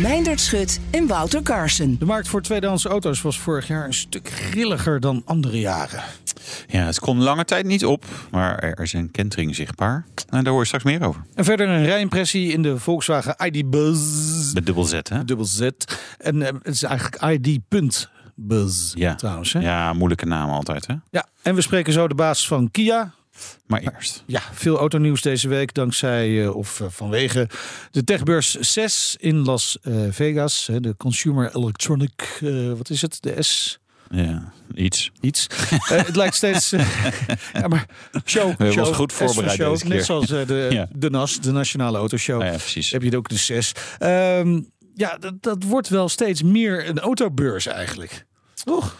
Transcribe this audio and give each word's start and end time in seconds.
Meindert 0.00 0.40
Schut 0.40 0.80
en 0.90 1.06
Wouter 1.06 1.42
Carson. 1.42 1.96
De 1.98 2.04
markt 2.04 2.28
voor 2.28 2.42
tweedehands 2.42 2.84
auto's 2.84 3.22
was 3.22 3.38
vorig 3.38 3.66
jaar 3.66 3.84
een 3.84 3.94
stuk 3.94 4.28
grilliger 4.28 5.00
dan 5.00 5.22
andere 5.24 5.60
jaren. 5.60 6.02
Ja, 6.66 6.84
het 6.84 6.98
kon 7.00 7.22
lange 7.22 7.44
tijd 7.44 7.66
niet 7.66 7.84
op, 7.84 8.04
maar 8.30 8.58
er 8.58 8.80
is 8.80 8.92
een 8.92 9.10
kentering 9.10 9.54
zichtbaar. 9.54 10.04
En 10.28 10.42
daar 10.44 10.52
hoor 10.52 10.60
je 10.60 10.66
straks 10.66 10.84
meer 10.84 11.02
over. 11.04 11.22
En 11.34 11.44
verder 11.44 11.68
een 11.68 11.84
rijimpressie 11.84 12.52
in 12.52 12.62
de 12.62 12.78
Volkswagen 12.78 13.34
ID 13.46 13.70
Buzz. 13.70 14.52
Met 14.52 14.66
dubbel 14.66 14.84
Z, 14.84 15.00
hè? 15.02 15.24
Dubbel 15.24 15.44
Z. 15.46 15.68
En 16.18 16.42
eh, 16.42 16.52
het 16.62 16.74
is 16.74 16.82
eigenlijk 16.82 17.22
ID. 17.46 17.60
Buzz 18.34 18.92
Ja. 18.94 19.14
trouwens. 19.14 19.52
Hè? 19.52 19.60
Ja, 19.60 19.92
moeilijke 19.92 20.26
naam 20.26 20.50
altijd, 20.50 20.86
hè? 20.86 20.94
Ja, 21.10 21.26
en 21.42 21.54
we 21.54 21.60
spreken 21.60 21.92
zo 21.92 22.08
de 22.08 22.14
baas 22.14 22.46
van 22.46 22.70
Kia. 22.70 23.12
Maar 23.66 23.80
eerst. 23.80 24.22
Ja, 24.26 24.42
veel 24.52 24.78
autonieuws 24.78 25.22
deze 25.22 25.48
week 25.48 25.74
dankzij 25.74 26.42
eh, 26.42 26.56
of 26.56 26.80
eh, 26.80 26.86
vanwege 26.90 27.48
de 27.90 28.04
techbeurs 28.04 28.54
6 28.54 29.16
in 29.18 29.44
Las 29.44 29.78
eh, 29.82 29.94
Vegas. 30.10 30.68
de 30.78 30.94
Consumer 30.96 31.56
Electronic, 31.56 32.38
wat 32.76 32.90
is 32.90 33.02
het? 33.02 33.18
De 33.22 33.42
S? 33.42 33.78
Ja, 34.10 34.52
iets. 34.74 35.10
Iets. 35.20 35.46
Het 35.78 36.16
lijkt 36.16 36.34
steeds. 36.34 36.70
ja, 37.52 37.68
maar 37.68 37.86
show. 38.24 38.72
show, 38.72 38.94
goed 38.94 39.12
voorbereid 39.12 39.56
show. 39.56 39.70
deze 39.72 39.84
keer. 39.84 39.94
Net 39.94 40.04
zoals 40.04 40.26
de, 40.26 40.66
Ja. 40.70 40.88
de 40.92 41.10
NAS, 41.10 41.40
de 41.40 41.52
Nationale 41.52 41.98
Autoshow. 41.98 42.40
Ja, 42.40 42.46
ja, 42.46 42.56
precies. 42.56 42.90
Heb 42.90 43.00
je 43.00 43.06
het 43.08 43.16
ook 43.16 43.28
de 43.28 43.36
6. 43.36 43.72
Ehm, 43.98 44.60
ja, 44.94 45.16
dat, 45.18 45.42
dat 45.42 45.62
wordt 45.62 45.88
wel 45.88 46.08
steeds 46.08 46.42
meer 46.42 46.88
een 46.88 46.98
autobeurs 46.98 47.66
eigenlijk. 47.66 48.26
Toch? 48.64 48.96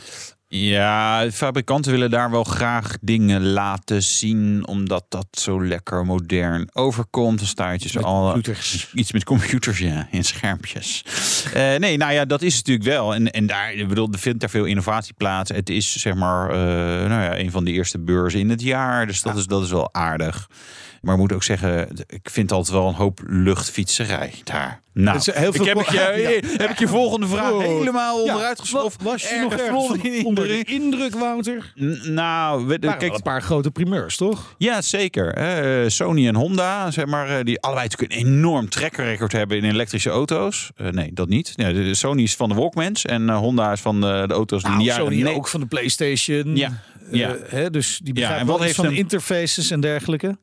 Ja, 0.59 1.31
fabrikanten 1.31 1.93
willen 1.93 2.11
daar 2.11 2.31
wel 2.31 2.45
graag 2.45 2.97
dingen 3.01 3.47
laten 3.47 4.03
zien, 4.03 4.67
omdat 4.67 5.05
dat 5.09 5.27
zo 5.31 5.65
lekker 5.65 6.07
modern 6.07 6.69
overkomt. 6.73 7.39
Dan 7.39 7.47
sta 7.47 7.71
je 7.71 8.01
computers. 8.01 8.91
iets 8.95 9.13
met 9.13 9.25
computers, 9.25 9.79
ja, 9.79 10.09
en 10.11 10.25
schermpjes. 10.25 11.05
Eh, 11.55 11.77
nee, 11.77 11.97
nou 11.97 12.13
ja, 12.13 12.25
dat 12.25 12.43
is 12.43 12.57
natuurlijk 12.57 12.87
wel. 12.87 13.15
En, 13.15 13.31
en 13.31 13.47
daar, 13.47 13.73
ik 13.73 13.89
bedoel, 13.89 14.09
er 14.13 14.19
vindt 14.19 14.41
daar 14.41 14.51
veel 14.51 14.65
innovatie 14.65 15.15
plaats. 15.15 15.51
Het 15.51 15.69
is 15.69 15.97
zeg 15.97 16.15
maar, 16.15 16.51
eh, 16.51 16.57
nou 17.09 17.23
ja, 17.23 17.39
een 17.39 17.51
van 17.51 17.65
de 17.65 17.71
eerste 17.71 17.99
beurzen 17.99 18.41
in 18.41 18.51
het 18.51 18.63
jaar, 18.63 19.07
dus 19.07 19.23
dat, 19.23 19.37
is, 19.37 19.47
dat 19.47 19.63
is 19.63 19.71
wel 19.71 19.95
aardig. 19.95 20.49
Maar 21.07 21.15
ik 21.15 21.21
moet 21.21 21.33
ook 21.33 21.43
zeggen, 21.43 21.89
ik 22.09 22.31
vind 22.31 22.53
altijd 22.53 22.77
wel 22.77 22.89
een 22.89 22.95
hoop 22.95 23.21
luchtfietserij 23.27 24.35
daar. 24.45 24.81
Nou, 24.93 25.19
heel 25.33 25.53
veel 25.53 25.61
ik 25.67 25.69
heb, 25.69 25.79
het 25.79 25.89
je, 25.91 25.99
Ja. 26.53 26.59
heb 26.63 26.71
ik 26.71 26.79
je 26.79 26.89
volgende 26.89 27.27
vraag 27.27 27.51
Goed. 27.51 27.63
helemaal 27.63 28.21
onderuit 28.23 28.71
Was 29.03 29.23
je 29.29 29.39
nog 29.41 29.53
Ergens 29.61 30.25
onder 30.25 30.47
de 30.49 30.63
indruk? 30.65 31.15
Wouter? 31.15 31.73
N- 31.81 32.01
Nou, 32.15 32.67
we- 32.67 32.79
kijk, 32.79 33.03
een 33.15 33.23
paar 33.23 33.43
grote 33.43 33.71
primeurs, 33.71 34.17
toch? 34.17 34.55
ja, 34.59 34.83
zeker. 34.83 35.35
Eh, 35.35 35.89
Sony 35.89 36.27
en 36.29 36.35
Honda, 36.35 36.91
zeg 36.91 37.07
maar, 37.07 37.29
eh, 37.39 37.45
die 37.45 37.61
allebei 37.61 37.89
natuurlijk 37.89 38.21
een 38.21 38.27
enorm 38.27 38.69
trekkerrecord 38.69 39.33
hebben 39.33 39.57
in 39.57 39.65
elektrische 39.65 40.11
auto's. 40.11 40.71
Eh, 40.77 40.89
nee, 40.89 41.11
dat 41.13 41.29
niet. 41.29 41.53
Ja, 41.57 41.73
de, 41.73 41.95
Sony 41.95 42.23
is 42.23 42.37
van 42.37 42.49
de 42.49 42.55
Walkmans 42.55 43.05
en 43.05 43.29
eh, 43.31 43.37
Honda 43.37 43.73
is 43.73 43.81
van 43.81 44.01
de, 44.01 44.25
de 44.27 44.35
auto's 44.35 44.63
die 44.63 44.73
in 44.73 44.79
de 44.79 44.85
Nou, 44.85 44.97
jaren 44.99 45.19
Sony 45.19 45.35
ook 45.37 45.49
van 45.49 45.61
de 45.61 45.67
PlayStation. 45.67 46.57
Ja, 46.57 46.67
Eh, 46.69 46.73
ja. 47.11 47.37
hè, 47.47 47.71
dus 47.71 48.01
die 48.03 48.07
Ja, 48.07 48.13
begrijpen 48.13 48.41
en 48.41 48.47
wel 48.47 48.57
wat 48.57 48.65
heeft 48.65 48.77
van 48.77 48.85
hem- 48.85 48.95
interfaces 48.95 49.71
en 49.71 49.81
dergelijke. 49.81 50.39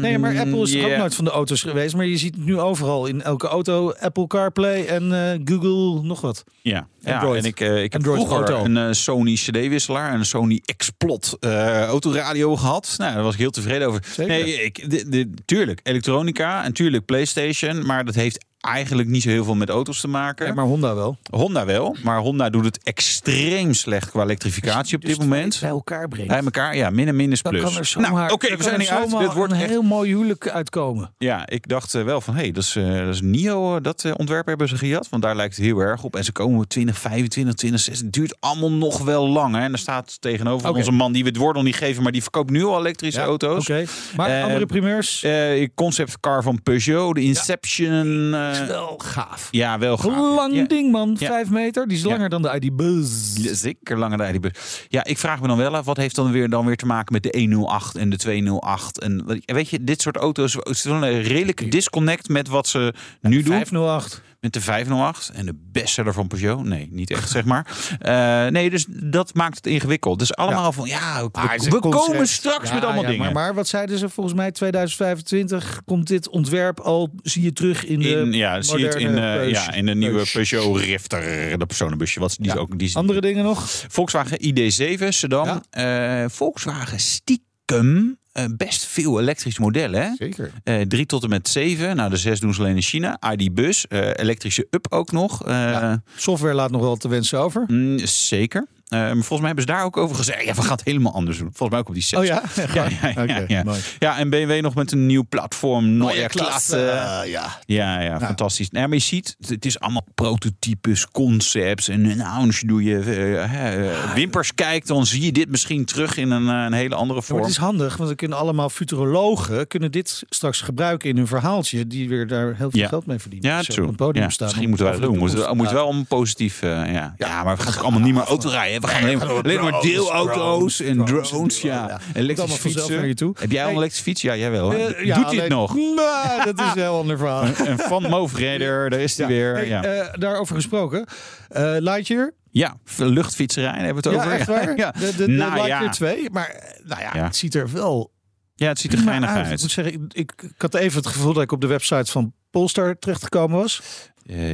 Nee, 0.00 0.18
maar 0.18 0.38
Apple 0.38 0.62
is 0.62 0.74
er 0.74 0.80
ja. 0.80 0.92
ook 0.92 0.98
nooit 0.98 1.14
van 1.14 1.24
de 1.24 1.30
auto's 1.30 1.62
geweest. 1.62 1.96
Maar 1.96 2.06
je 2.06 2.16
ziet 2.16 2.34
het 2.34 2.44
nu 2.44 2.58
overal 2.58 3.06
in 3.06 3.22
elke 3.22 3.46
auto. 3.46 3.92
Apple 3.92 4.26
CarPlay 4.26 4.86
en 4.86 5.12
eh, 5.12 5.40
Google 5.44 6.02
nog 6.06 6.20
wat. 6.20 6.44
Ja, 6.62 6.88
ja 7.00 7.22
en 7.22 7.44
ik, 7.44 7.60
eh, 7.60 7.82
ik 7.82 7.92
heb 7.92 7.94
Android 8.06 8.26
vroeger 8.26 8.48
Auto. 8.54 8.64
een 8.64 8.76
eh, 8.76 8.92
Sony 8.92 9.34
CD-wisselaar 9.34 10.12
en 10.12 10.18
een 10.18 10.24
Sony 10.24 10.62
Explot 10.64 11.36
eh, 11.40 11.84
autoradio 11.84 12.56
gehad. 12.56 12.94
Nou, 12.98 13.14
daar 13.14 13.22
was 13.22 13.32
ik 13.34 13.40
heel 13.40 13.50
tevreden 13.50 13.88
over. 13.88 14.04
Zeker. 14.06 14.26
Nee, 14.32 14.64
ik, 14.64 14.90
de, 14.90 15.08
de, 15.08 15.30
tuurlijk 15.44 15.80
elektronica 15.82 16.64
en 16.64 16.72
tuurlijk 16.72 17.04
PlayStation, 17.04 17.86
maar 17.86 18.04
dat 18.04 18.14
heeft 18.14 18.44
eigenlijk 18.60 19.08
niet 19.08 19.22
zo 19.22 19.28
heel 19.28 19.44
veel 19.44 19.54
met 19.54 19.68
auto's 19.68 20.00
te 20.00 20.08
maken. 20.08 20.46
Ja, 20.46 20.54
maar 20.54 20.64
Honda 20.64 20.94
wel. 20.94 21.16
Honda 21.30 21.64
wel, 21.64 21.96
maar 22.02 22.18
Honda 22.18 22.50
doet 22.50 22.64
het 22.64 22.78
extreem 22.82 23.74
slecht 23.74 24.10
qua 24.10 24.22
elektrificatie 24.22 24.96
op 24.96 25.00
Dus 25.02 25.10
dit 25.10 25.20
moment. 25.20 25.58
bij 25.60 25.68
elkaar 25.68 26.08
brengt. 26.08 26.28
Bij 26.28 26.42
elkaar, 26.44 26.76
ja, 26.76 26.90
min 26.90 27.08
en 27.08 27.16
min 27.16 27.32
is 27.32 27.42
Dan 27.42 27.52
plus. 27.52 27.64
kan 27.64 27.76
er 27.76 27.84
zomaar, 27.84 28.12
nou, 28.12 28.32
oké, 28.32 28.48
dan 28.48 28.56
we 28.56 28.62
zijn 28.62 28.74
er 28.74 28.80
niet 28.80 28.88
uit. 28.90 29.08
zomaar 29.10 29.24
Dit 29.26 29.34
wordt 29.34 29.52
een 29.52 29.58
echt 29.58 29.68
heel 29.68 29.82
mooi 29.82 30.10
huwelijk 30.10 30.48
uitkomen. 30.48 31.10
ja, 31.18 31.46
ik 31.48 31.68
dacht 31.68 31.94
eh, 31.94 32.02
wel 32.04 32.20
van, 32.20 32.34
hé, 32.34 32.40
hey, 32.40 32.50
dat, 32.52 32.62
is, 32.62 32.76
eh, 32.76 32.98
dat 32.98 33.14
is 33.14 33.20
NIO, 33.20 33.76
eh, 33.76 33.82
dat 33.82 34.04
eh, 34.04 34.12
ontwerp 34.16 34.46
hebben 34.46 34.68
ze 34.68 34.76
gehad. 34.76 35.08
Want 35.10 35.22
daar 35.22 35.36
lijkt 35.36 35.56
het 35.56 35.64
heel 35.64 35.78
erg 35.78 36.02
op. 36.04 36.16
En 36.16 36.24
ze 36.24 36.32
komen 36.32 36.68
2025, 36.68 37.54
2026. 37.54 38.04
Het 38.04 38.12
duurt 38.12 38.36
allemaal 38.40 38.72
nog 38.72 38.98
wel 39.04 39.28
lang. 39.28 39.54
Hè? 39.54 39.60
En 39.60 39.72
er 39.72 39.78
staat 39.78 40.20
tegenover 40.20 40.68
Oké. 40.68 40.78
onze 40.78 40.92
man 40.92 41.12
die 41.12 41.22
we 41.22 41.28
het 41.28 41.38
woord 41.38 41.54
nog 41.54 41.64
niet 41.64 41.76
geven, 41.76 42.02
maar 42.02 42.12
die 42.12 42.22
verkoopt 42.22 42.50
nu 42.50 42.64
al 42.64 42.78
elektrische 42.78 43.20
Ja, 43.20 43.26
auto's. 43.26 43.70
Oké. 43.70 43.84
Maar 44.16 44.30
Eh, 44.30 44.42
andere 44.44 44.66
primeurs? 44.66 45.22
Eh, 45.22 45.68
conceptcar 45.74 46.42
van 46.42 46.62
Peugeot, 46.62 47.14
de 47.14 47.22
Inception. 47.22 48.34
Is 48.50 48.66
wel 48.66 48.94
gaaf. 48.98 49.48
ja, 49.50 49.78
wel 49.78 49.96
gaaf. 49.96 50.34
Lang 50.34 50.54
Ja. 50.54 50.64
ding, 50.64 50.92
man. 50.92 51.16
Ja. 51.18 51.26
Vijf 51.28 51.50
meter. 51.50 51.88
Die 51.88 51.96
is 51.96 52.02
Ja. 52.02 52.08
langer 52.08 52.28
dan 52.28 52.42
de 52.42 52.54
ID 52.60 52.76
Buzz. 52.76 53.36
Zeker 53.52 53.98
langer 53.98 54.18
dan 54.18 54.30
die 54.30 54.40
bus. 54.40 54.84
Ja, 54.88 55.04
ik 55.04 55.18
vraag 55.18 55.40
me 55.40 55.46
dan 55.48 55.56
wel 55.56 55.76
af, 55.76 55.84
wat 55.84 55.96
heeft 55.96 56.14
dan 56.14 56.30
weer, 56.32 56.48
dan 56.50 56.66
weer 56.66 56.76
te 56.76 56.86
maken 56.86 57.12
met 57.12 57.22
de 57.22 57.34
108 57.38 57.96
en 57.96 58.10
de 58.10 58.16
208? 58.16 59.00
En 59.00 59.40
weet 59.46 59.68
je, 59.68 59.84
dit 59.84 60.02
soort 60.02 60.16
auto's 60.16 60.56
is 60.62 60.82
wel 60.84 61.04
een 61.06 61.22
redelijke 61.22 61.68
disconnect 61.68 62.28
met 62.28 62.48
wat 62.48 62.66
ze 62.68 62.94
nu 63.20 63.42
doen. 63.42 63.52
508. 63.54 64.22
Met 64.40 64.52
de 64.52 64.60
508 64.60 65.28
en 65.34 65.46
de 65.46 65.54
bestseller 65.72 66.12
van 66.12 66.26
Peugeot. 66.26 66.64
Nee, 66.64 66.88
niet 66.90 67.10
echt, 67.10 67.30
zeg 67.30 67.44
maar. 67.44 67.66
Eh, 67.98 68.46
nee, 68.46 68.70
dus 68.70 68.86
dat 68.88 69.34
maakt 69.34 69.56
het 69.56 69.66
ingewikkeld. 69.66 70.18
Dus 70.18 70.34
allemaal 70.34 70.72
van, 70.72 70.88
ja, 70.88 71.22
we, 71.22 71.78
komen 71.78 72.28
straks 72.28 72.68
Ja, 72.68 72.74
met 72.74 72.84
allemaal 72.84 73.02
ja, 73.02 73.08
dingen. 73.08 73.24
Maar, 73.24 73.32
maar 73.32 73.54
wat 73.54 73.68
zeiden 73.68 73.98
ze 73.98 74.08
volgens 74.08 74.36
mij? 74.36 74.50
2025 74.50 75.80
komt 75.84 76.06
dit 76.06 76.28
ontwerp 76.28 76.80
al, 76.80 77.10
zie 77.22 77.42
je 77.42 77.52
terug 77.52 77.84
in 77.84 78.00
de 78.00 78.08
in, 78.08 78.32
ja, 78.32 78.62
zie 78.62 78.78
je 78.78 78.86
het 78.86 78.94
in, 78.94 79.14
Peus- 79.14 79.50
ja, 79.50 79.72
in 79.72 79.86
de 79.86 79.94
nieuwe. 79.94 80.26
Peugeot 80.32 80.80
Rifter, 80.80 81.58
de 81.58 81.66
personenbusje. 81.66 82.20
Wat, 82.20 82.36
die 82.40 82.58
ook, 82.58 82.78
die 82.78 82.96
Andere 82.96 83.20
dingen 83.20 83.44
nog? 83.44 83.70
Volkswagen 83.88 84.38
ID7 84.42 85.08
sedan. 85.08 85.64
Eh, 85.70 86.24
Volkswagen 86.28 87.00
stiekem 87.00 88.18
eh, 88.38 88.44
best 88.56 88.84
veel 88.84 89.20
elektrische 89.20 89.60
modellen. 89.60 90.02
Hè? 90.02 90.14
Zeker. 90.16 90.50
Eh, 90.64 90.80
drie 90.80 91.06
tot 91.06 91.22
en 91.22 91.28
met 91.28 91.48
zeven. 91.48 91.96
Nou, 91.96 92.10
de 92.10 92.16
zes 92.16 92.40
doen 92.40 92.54
ze 92.54 92.60
alleen 92.60 92.76
in 92.76 92.82
China. 92.82 93.18
ID 93.32 93.54
Bus, 93.54 93.86
eh, 93.86 94.10
elektrische 94.14 94.66
Up 94.70 94.86
ook 94.90 95.12
nog. 95.12 95.46
Ja. 95.46 96.02
Software 96.16 96.54
laat 96.54 96.70
nog 96.70 96.80
wel 96.80 96.96
te 96.96 97.08
wensen 97.08 97.40
over. 97.40 97.64
mm, 97.66 97.98
zeker. 98.06 98.66
Eh, 98.88 98.98
maar 98.98 99.10
volgens 99.10 99.38
mij 99.38 99.46
hebben 99.46 99.64
ze 99.64 99.70
daar 99.70 99.84
ook 99.84 99.96
over 99.96 100.16
gezegd. 100.16 100.44
Ja, 100.44 100.54
we 100.54 100.62
gaan 100.62 100.76
het 100.76 100.84
helemaal 100.84 101.12
anders 101.14 101.38
doen. 101.38 101.46
Volgens 101.46 101.70
mij 101.70 101.78
ook 101.78 101.88
op 101.88 101.94
die 101.94 102.02
6. 102.02 102.18
Oh 102.18 102.24
ja? 102.34 102.42
Ja, 102.54 102.66
ja, 102.74 103.08
ja, 103.14 103.22
Oké, 103.22 103.44
ja. 103.48 103.62
mooi. 103.62 103.80
ja, 103.98 104.18
en 104.18 104.30
BMW 104.30 104.60
nog 104.62 104.74
met 104.74 104.92
een 104.92 105.06
nieuw 105.06 105.24
platform. 105.28 105.96
Mooie 105.96 106.26
klasse. 106.28 106.76
Eh, 106.90 107.30
ja. 107.30 107.58
Ja, 107.66 108.00
ja, 108.00 108.20
fantastisch. 108.20 108.70
Nee, 108.70 108.86
maar 108.86 108.96
je 108.96 109.02
ziet, 109.02 109.36
het 109.46 109.64
is 109.64 109.80
allemaal 109.80 110.04
prototypes, 110.14 111.06
concepts. 111.10 111.88
En 111.88 112.16
nou, 112.16 112.46
als 112.46 112.60
je 112.60 112.66
door 112.66 112.82
je 112.82 112.98
eh, 112.98 113.88
eh, 113.90 114.14
wimpers 114.14 114.54
kijkt, 114.54 114.86
dan 114.86 115.06
zie 115.06 115.24
je 115.24 115.32
dit 115.32 115.48
misschien 115.50 115.84
terug 115.84 116.16
in 116.16 116.30
een, 116.30 116.46
een 116.46 116.72
hele 116.72 116.94
andere 116.94 117.22
vorm. 117.22 117.40
het 117.40 117.50
is 117.50 117.56
handig, 117.56 117.96
want 117.96 118.08
dan 118.08 118.16
kunnen 118.16 118.38
allemaal 118.38 118.70
futurologen 118.70 119.66
kunnen 119.66 119.92
dit 119.92 120.22
straks 120.28 120.60
gebruiken 120.60 121.08
in 121.08 121.16
hun 121.16 121.26
verhaaltje, 121.26 121.86
die 121.86 122.08
weer 122.08 122.26
daar 122.26 122.54
heel 122.56 122.70
veel 122.70 122.88
geld 122.88 123.06
mee 123.06 123.18
verdienen. 123.18 123.50
Ja, 123.50 123.62
true. 123.62 123.84
op 123.84 123.90
een 123.90 123.96
podium 123.96 124.24
Ja, 124.24 124.30
staan. 124.30 124.46
misschien 124.46 124.64
om 124.64 124.68
moeten 124.68 124.86
wij 124.86 124.94
dat 124.96 125.04
doen. 125.04 125.12
We 125.12 125.20
moeten, 125.20 125.56
we 125.56 125.66
te 125.66 125.74
wel 125.74 125.90
een 125.90 126.06
positief... 126.06 126.60
ja. 126.60 127.14
ja, 127.16 127.44
maar 127.44 127.56
we 127.56 127.62
gaan 127.62 127.72
toch 127.72 127.82
allemaal 127.82 128.00
niet 128.00 128.14
meer 128.14 128.22
autorijden. 128.22 128.72
hè? 128.72 128.77
We 128.80 128.88
gaan 128.88 129.02
alleen, 129.02 129.22
alleen 129.22 129.60
maar 129.60 129.80
deelauto's 129.80 130.34
drones, 130.34 130.80
en 130.80 131.04
drones, 131.04 131.28
drones. 131.28 131.60
Ja. 131.62 131.86
Komt 131.86 132.16
elektrische 132.16 132.60
fietsen. 132.60 132.96
naar 132.96 133.06
je 133.06 133.14
toe. 133.14 133.34
Heb 133.38 133.50
jij 133.50 133.62
al 133.64 133.68
een 133.70 133.74
elektrische 133.76 134.04
fiets? 134.04 134.22
Ja, 134.22 134.36
jij 134.36 134.50
wel. 134.50 134.72
Eh, 134.74 135.04
ja, 135.04 135.14
Doet 135.16 135.26
hij 135.26 135.36
het 135.36 135.48
nog? 135.48 135.74
Nou, 135.96 136.44
dat 136.44 136.58
is 136.60 136.64
een 136.74 136.78
heel 136.80 136.98
ander 136.98 137.18
verhaal. 137.18 137.42
En 137.42 137.78
van 137.78 138.02
Moofreder, 138.02 138.90
daar 138.90 139.00
is 139.00 139.16
hij 139.16 139.26
weer. 139.26 139.54
Hey, 139.54 139.68
ja. 139.68 139.82
eh, 139.84 140.14
daarover 140.20 140.54
gesproken. 140.54 141.04
Eh 141.48 141.74
Lightyear. 141.78 142.32
ja, 142.50 142.76
luchtfietserij, 142.96 143.84
hebben 143.84 144.02
we 144.02 144.08
het 144.08 144.18
Ja, 144.18 144.24
over. 144.24 144.38
echt 144.38 144.46
waar? 144.66 144.76
Ja. 144.76 144.90
De, 144.90 144.98
de, 145.00 145.16
de 145.16 145.26
Nou, 145.26 145.52
Lightyear 145.54 145.82
ja. 145.82 145.90
2. 145.90 146.30
Maar 146.30 146.74
nou 146.84 147.00
ja, 147.00 147.10
Ja. 147.14 147.24
het 147.24 147.36
ziet 147.36 147.54
er 147.54 147.70
wel 147.72 148.12
Ja, 148.54 148.68
het 148.68 148.78
ziet 148.78 148.92
er 148.92 148.98
geinig 148.98 149.28
uit. 149.30 149.44
Ik 149.44 149.50
uit. 149.50 149.60
moet 149.60 149.70
zeggen, 149.70 149.94
ik, 149.94 150.00
ik, 150.12 150.32
ik 150.42 150.54
had 150.62 150.74
even 150.74 150.96
het 150.98 151.06
gevoel 151.06 151.32
dat 151.32 151.42
ik 151.42 151.52
op 151.52 151.60
de 151.60 151.66
website 151.66 152.10
van 152.10 152.32
Polestar 152.50 152.98
terechtgekomen 152.98 153.56
was. 153.58 153.82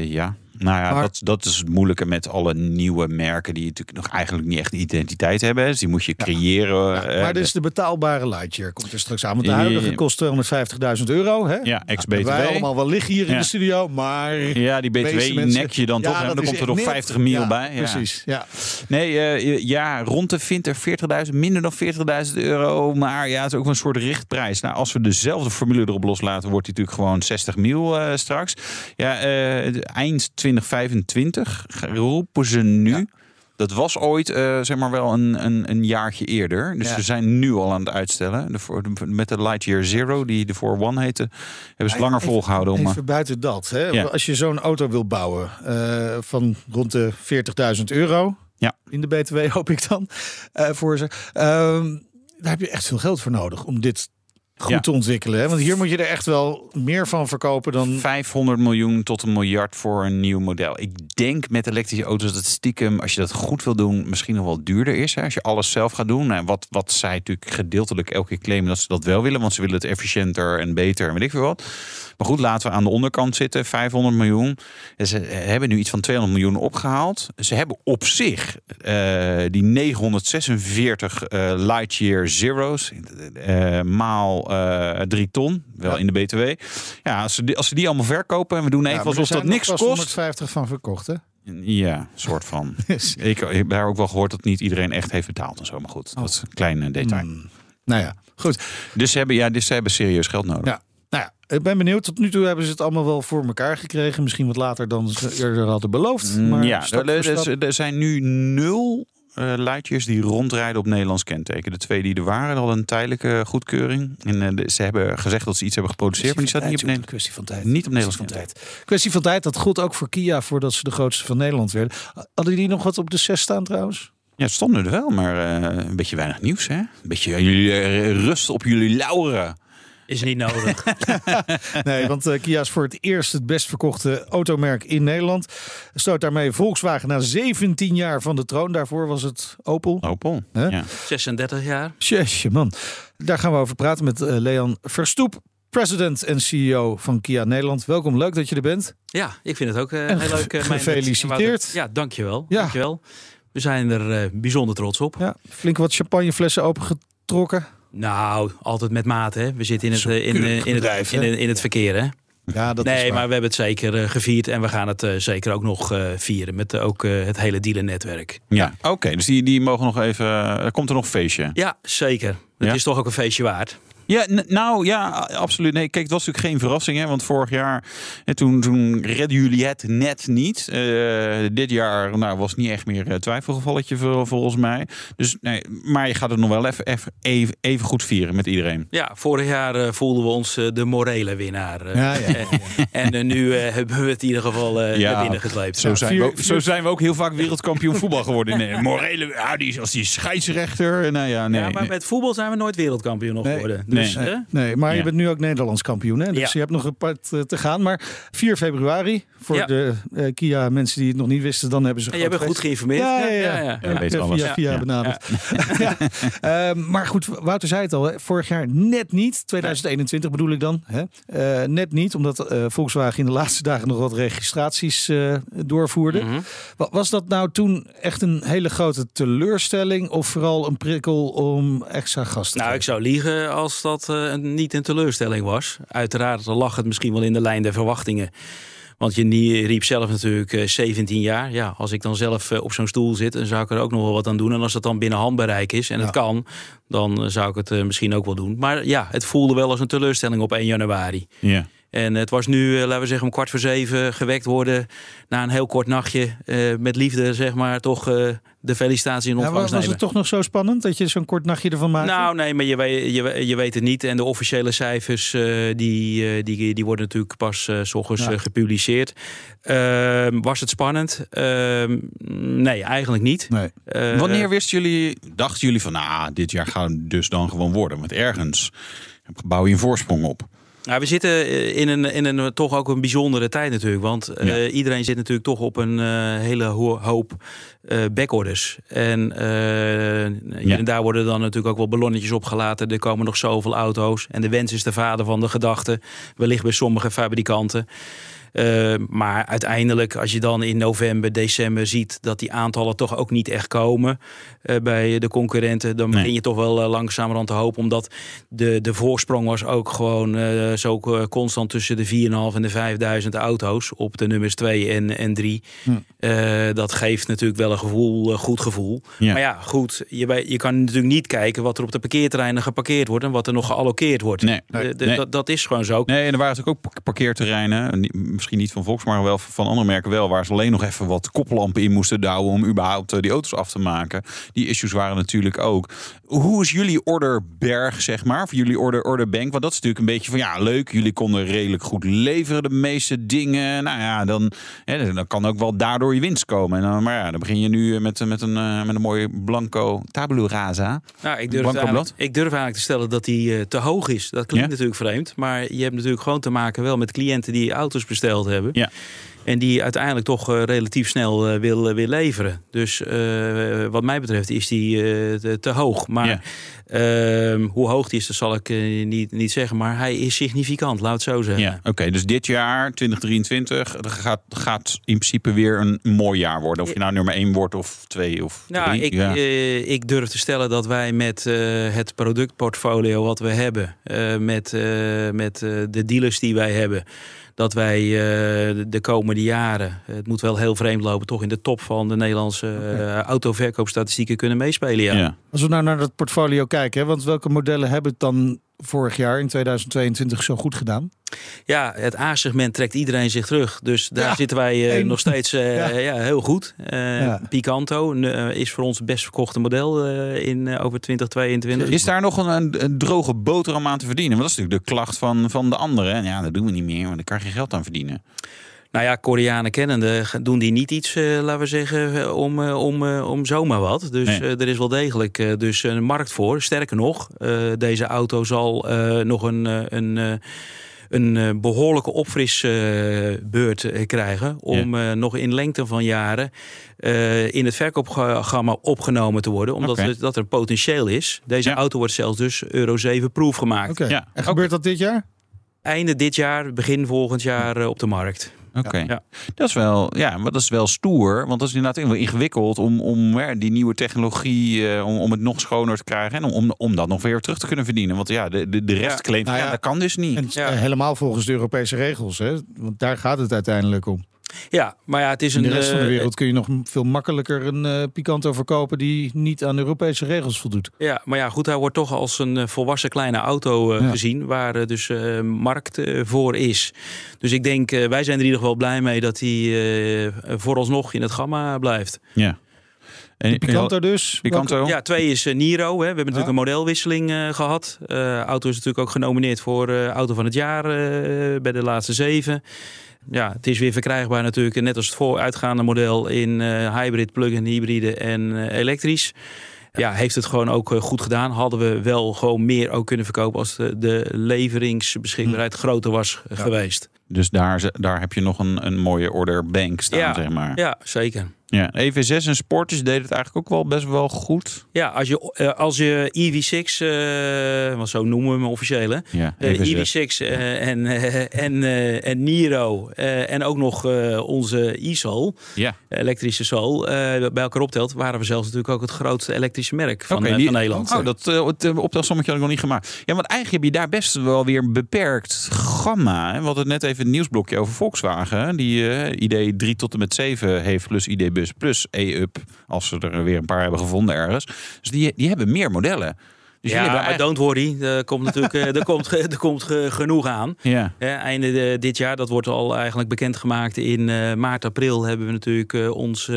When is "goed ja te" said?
54.57-54.91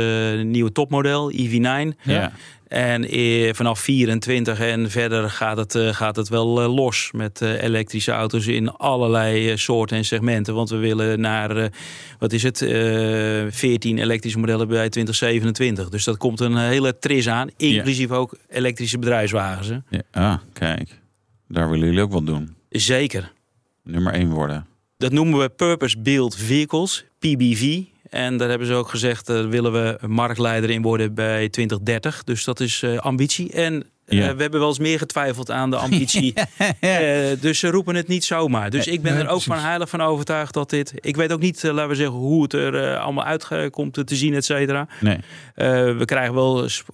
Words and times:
nieuwe 0.43 0.71
topmodel, 0.71 1.31
EV9. 1.31 1.97
Ja. 2.01 2.31
En 2.67 3.09
eh, 3.09 3.53
vanaf 3.53 3.79
24 3.79 4.59
en 4.59 4.91
verder 4.91 5.29
gaat 5.29 5.57
het, 5.57 5.75
uh, 5.75 5.93
gaat 5.93 6.15
het 6.15 6.29
wel 6.29 6.61
uh, 6.61 6.75
los 6.75 7.09
met 7.11 7.41
elektrische 7.41 8.11
auto's 8.11 8.47
in 8.47 8.71
allerlei 8.71 9.57
soorten 9.57 9.97
en 9.97 10.05
segmenten. 10.05 10.53
Want 10.53 10.69
we 10.69 10.77
willen 10.77 11.19
naar, 11.19 11.71
wat 12.19 12.33
is 12.33 12.43
het, 12.43 12.57
14 12.57 13.97
elektrische 13.97 14.39
modellen 14.39 14.67
bij 14.67 14.89
2027. 14.89 15.89
Dus 15.89 16.03
dat 16.03 16.17
komt 16.17 16.39
een 16.39 16.57
hele 16.57 16.99
tris 16.99 17.29
aan, 17.29 17.49
inclusief 17.57 18.09
ja. 18.09 18.15
ook 18.15 18.37
elektrische 18.49 18.99
bedrijfswagens. 18.99 19.67
Hè? 19.67 19.77
Ja. 19.89 20.01
Ah, 20.11 20.37
kijk, 20.53 20.99
daar 21.47 21.69
willen 21.69 21.85
jullie 21.85 22.01
ook 22.01 22.11
wat 22.11 22.25
doen. 22.25 22.55
Zeker. 22.69 23.31
nummer 23.83 24.13
1 24.13 24.29
worden? 24.29 24.65
Dat 24.97 25.11
noemen 25.11 25.39
we 25.39 25.49
Purpose 25.49 25.99
Built 25.99 26.35
Vehicles, 26.35 27.05
PBV. 27.19 27.81
En 28.09 28.37
daar 28.37 28.49
hebben 28.49 28.67
ze 28.67 28.73
ook 28.73 28.89
gezegd, 28.89 29.25
daar 29.25 29.49
willen 29.49 29.71
we 29.71 30.07
marktleider 30.07 30.69
in 30.69 30.81
worden 30.81 31.13
bij 31.13 31.49
2030. 31.49 32.23
Dus 32.23 32.43
dat 32.43 32.59
is 32.59 32.81
uh, 32.81 32.97
ambitie. 32.97 33.51
En 33.51 33.85
ja. 34.07 34.29
Uh, 34.29 34.35
we 34.35 34.41
hebben 34.41 34.59
wel 34.59 34.69
eens 34.69 34.79
meer 34.79 34.97
getwijfeld 34.97 35.51
aan 35.51 35.69
de 35.69 35.75
ambitie. 35.75 36.33
ja. 36.81 37.01
uh, 37.01 37.41
dus 37.41 37.59
ze 37.59 37.69
roepen 37.69 37.95
het 37.95 38.07
niet 38.07 38.25
zomaar. 38.25 38.69
Dus 38.69 38.87
ik 38.87 39.01
ben 39.01 39.13
er 39.13 39.21
ook 39.21 39.27
precies. 39.27 39.45
van 39.45 39.57
heilig 39.57 39.89
van 39.89 40.01
overtuigd 40.01 40.53
dat 40.53 40.69
dit... 40.69 40.93
Ik 40.95 41.15
weet 41.15 41.31
ook 41.31 41.39
niet, 41.39 41.63
laten 41.63 41.87
we 41.87 41.95
zeggen, 41.95 42.15
hoe 42.15 42.43
het 42.43 42.53
er 42.53 42.97
allemaal 42.97 43.23
uitkomt 43.23 44.07
te 44.07 44.15
zien, 44.15 44.33
et 44.33 44.45
cetera. 44.45 44.87
Nee. 44.99 45.17
we 45.95 46.05
krijgen 46.05 46.33
wel 46.33 46.69
sp 46.69 46.85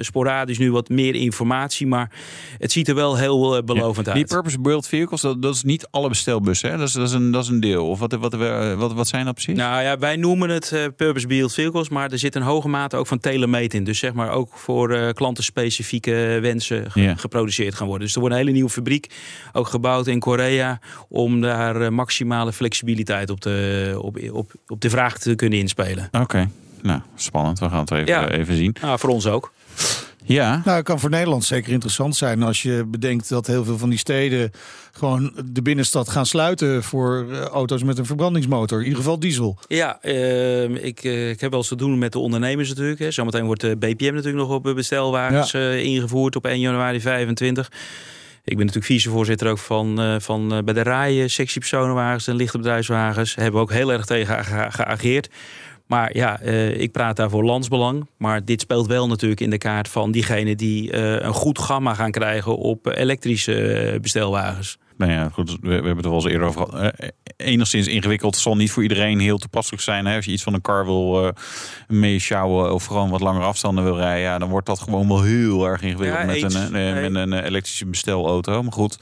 sporadisch 0.00 0.58
nu 0.58 0.72
wat 0.72 0.88
meer 0.88 1.14
informatie. 1.14 1.86
Maar 1.86 2.10
het 2.58 2.72
ziet 2.72 2.88
er 2.88 2.94
wel 2.94 3.16
heel 3.16 3.64
belovend 3.64 4.06
ja. 4.06 4.12
uit. 4.12 4.20
Die 4.20 4.36
Purpose 4.36 4.60
Built 4.60 4.88
Vehicles, 4.88 5.20
dat, 5.20 5.42
dat 5.42 5.54
is 5.54 5.62
niet 5.62 5.88
alle 5.90 6.08
bestelbussen. 6.08 6.70
Hè? 6.70 6.76
Dat, 6.76 6.88
is, 6.88 6.94
dat, 6.94 7.08
is 7.08 7.14
een, 7.14 7.30
dat 7.30 7.42
is 7.42 7.48
een 7.48 7.60
deel. 7.60 7.86
Of 7.86 7.98
wat, 7.98 8.12
wat, 8.12 8.34
wat, 8.76 8.92
wat 8.92 9.08
zijn 9.08 9.24
dat 9.24 9.34
precies? 9.34 9.56
Nou 9.56 9.82
ja, 9.82 9.98
wij 9.98 10.16
noemen 10.16 10.48
het 10.48 10.92
Purpose 10.96 11.26
Built 11.26 11.54
Vehicles. 11.54 11.88
Maar 11.88 12.10
er 12.10 12.18
zit 12.18 12.34
een 12.34 12.42
hoge 12.42 12.68
mate 12.68 12.96
ook 12.96 13.06
van 13.06 13.18
telemeet 13.18 13.74
in. 13.74 13.84
Dus 13.84 13.98
zeg 13.98 14.12
maar 14.12 14.30
ook 14.30 14.52
voor 14.54 15.12
klantenspecifieke 15.12 16.27
wensen 16.40 16.90
ge 16.90 17.00
Ja. 17.00 17.14
geproduceerd 17.14 17.74
gaan 17.74 17.86
worden. 17.86 18.04
Dus 18.06 18.14
er 18.14 18.20
wordt 18.20 18.34
een 18.34 18.40
hele 18.40 18.52
nieuwe 18.52 18.70
fabriek 18.70 19.14
ook 19.52 19.68
gebouwd 19.68 20.06
in 20.06 20.18
Korea 20.20 20.78
om 21.08 21.40
daar 21.40 21.80
eh, 21.80 21.88
maximale 21.88 22.52
flexibiliteit 22.52 23.30
op 23.30 23.40
de, 23.40 23.94
op, 24.00 24.18
op, 24.32 24.52
op 24.66 24.80
de 24.80 24.90
vraag 24.90 25.18
te 25.18 25.34
kunnen 25.34 25.58
inspelen. 25.58 26.08
Oké, 26.20 26.48
nou 26.82 27.00
spannend. 27.14 27.58
We 27.58 27.68
gaan 27.68 27.80
het 27.80 27.90
even, 27.90 28.06
Ja. 28.06 28.28
even 28.30 28.56
zien. 28.56 28.76
Nou, 28.80 28.98
voor 28.98 29.10
ons 29.10 29.26
ook. 29.26 29.52
Ja, 30.28 30.62
Nou, 30.64 30.76
het 30.76 30.84
kan 30.86 31.00
voor 31.00 31.10
Nederland 31.10 31.44
zeker 31.44 31.72
interessant 31.72 32.16
zijn 32.16 32.42
als 32.42 32.62
je 32.62 32.84
bedenkt 32.86 33.28
dat 33.28 33.46
heel 33.46 33.64
veel 33.64 33.78
van 33.78 33.88
die 33.90 33.98
steden 33.98 34.50
gewoon 34.92 35.32
de 35.44 35.62
binnenstad 35.62 36.08
gaan 36.08 36.26
sluiten 36.26 36.82
voor 36.82 37.26
eh, 37.30 37.40
auto's 37.40 37.82
met 37.82 37.98
een 37.98 38.06
verbrandingsmotor. 38.06 38.78
In 38.78 38.84
ieder 38.84 38.98
geval 38.98 39.18
diesel. 39.18 39.58
Ja, 39.68 39.98
ehm, 40.02 40.74
ik, 40.74 41.04
eh, 41.04 41.30
ik 41.30 41.40
heb 41.40 41.50
wel 41.50 41.58
eens 41.58 41.68
te 41.68 41.76
doen 41.76 41.98
met 41.98 42.12
de 42.12 42.18
ondernemers 42.18 42.68
natuurlijk. 42.68 42.98
Hè. 42.98 43.10
Zometeen 43.10 43.44
wordt 43.44 43.60
de 43.60 43.76
BPM 43.76 44.14
natuurlijk 44.14 44.36
nog 44.48 44.50
op 44.56 44.62
bestelwagens 44.74 45.54
eh, 45.54 45.78
ingevoerd 45.84 46.36
op 46.36 46.46
1 46.46 46.60
januari 46.60 47.00
25. 47.00 47.70
Ik 48.44 48.56
ben 48.56 48.66
natuurlijk 48.66 48.92
vicevoorzitter 48.92 49.48
ook 49.48 49.58
van, 49.58 50.00
eh, 50.00 50.14
van 50.18 50.52
eh, 50.54 50.62
bij 50.62 50.74
de 50.74 50.82
RAI, 50.82 51.28
sectie 51.28 51.60
personenwagens 51.60 52.26
en 52.26 52.36
lichte 52.36 52.56
bedrijfswagens. 52.58 53.34
Hebben 53.34 53.52
we 53.54 53.60
ook 53.60 53.72
heel 53.72 53.92
erg 53.92 54.04
tegen 54.04 54.44
ge- 54.44 54.66
geageerd. 54.70 55.28
Maar 55.88 56.16
ja, 56.16 56.40
eh, 56.40 56.80
ik 56.80 56.92
praat 56.92 57.16
daar 57.16 57.30
voor 57.30 57.44
landsbelang. 57.44 58.06
Maar 58.16 58.44
dit 58.44 58.60
speelt 58.60 58.86
wel 58.86 59.08
natuurlijk 59.08 59.40
in 59.40 59.50
de 59.50 59.58
kaart 59.58 59.88
van 59.88 60.10
diegenen 60.10 60.56
die 60.56 60.90
eh, 60.90 61.12
een 61.12 61.32
goed 61.32 61.58
gamma 61.58 61.94
gaan 61.94 62.10
krijgen 62.10 62.56
op 62.56 62.86
eh, 62.86 63.00
elektrische 63.00 63.98
bestelwagens. 64.02 64.78
nou 64.96 65.12
ja, 65.12 65.28
goed. 65.28 65.50
We, 65.50 65.56
we 65.60 65.72
hebben 65.72 65.96
het 65.96 66.04
er 66.04 66.10
wel 66.10 66.20
eens 66.20 66.32
eerder 66.32 66.48
over 66.48 66.66
gehad. 66.66 66.94
Eh, 66.94 67.08
enigszins 67.36 67.86
ingewikkeld. 67.86 68.36
zal 68.36 68.56
niet 68.56 68.70
voor 68.70 68.82
iedereen 68.82 69.18
heel 69.18 69.38
toepasselijk 69.38 69.82
zijn. 69.82 70.06
Hè? 70.06 70.16
Als 70.16 70.24
je 70.24 70.30
iets 70.30 70.42
van 70.42 70.54
een 70.54 70.60
car 70.60 70.84
wil 70.84 71.32
meeschouwen 71.88 72.74
of 72.74 72.84
gewoon 72.84 73.10
wat 73.10 73.20
langer 73.20 73.42
afstanden 73.42 73.84
wil 73.84 73.96
rijden, 73.96 74.22
ja, 74.22 74.38
dan 74.38 74.48
wordt 74.48 74.66
dat 74.66 74.80
gewoon 74.80 75.08
wel 75.08 75.22
heel 75.22 75.66
erg 75.66 75.82
ingewikkeld 75.82 76.20
Ja, 76.20 76.26
met, 76.26 76.54
een, 76.54 76.74
eh, 76.74 77.10
met 77.10 77.14
een 77.14 77.32
elektrische 77.32 77.86
bestelauto. 77.86 78.62
Maar 78.62 78.72
goed, 78.72 78.98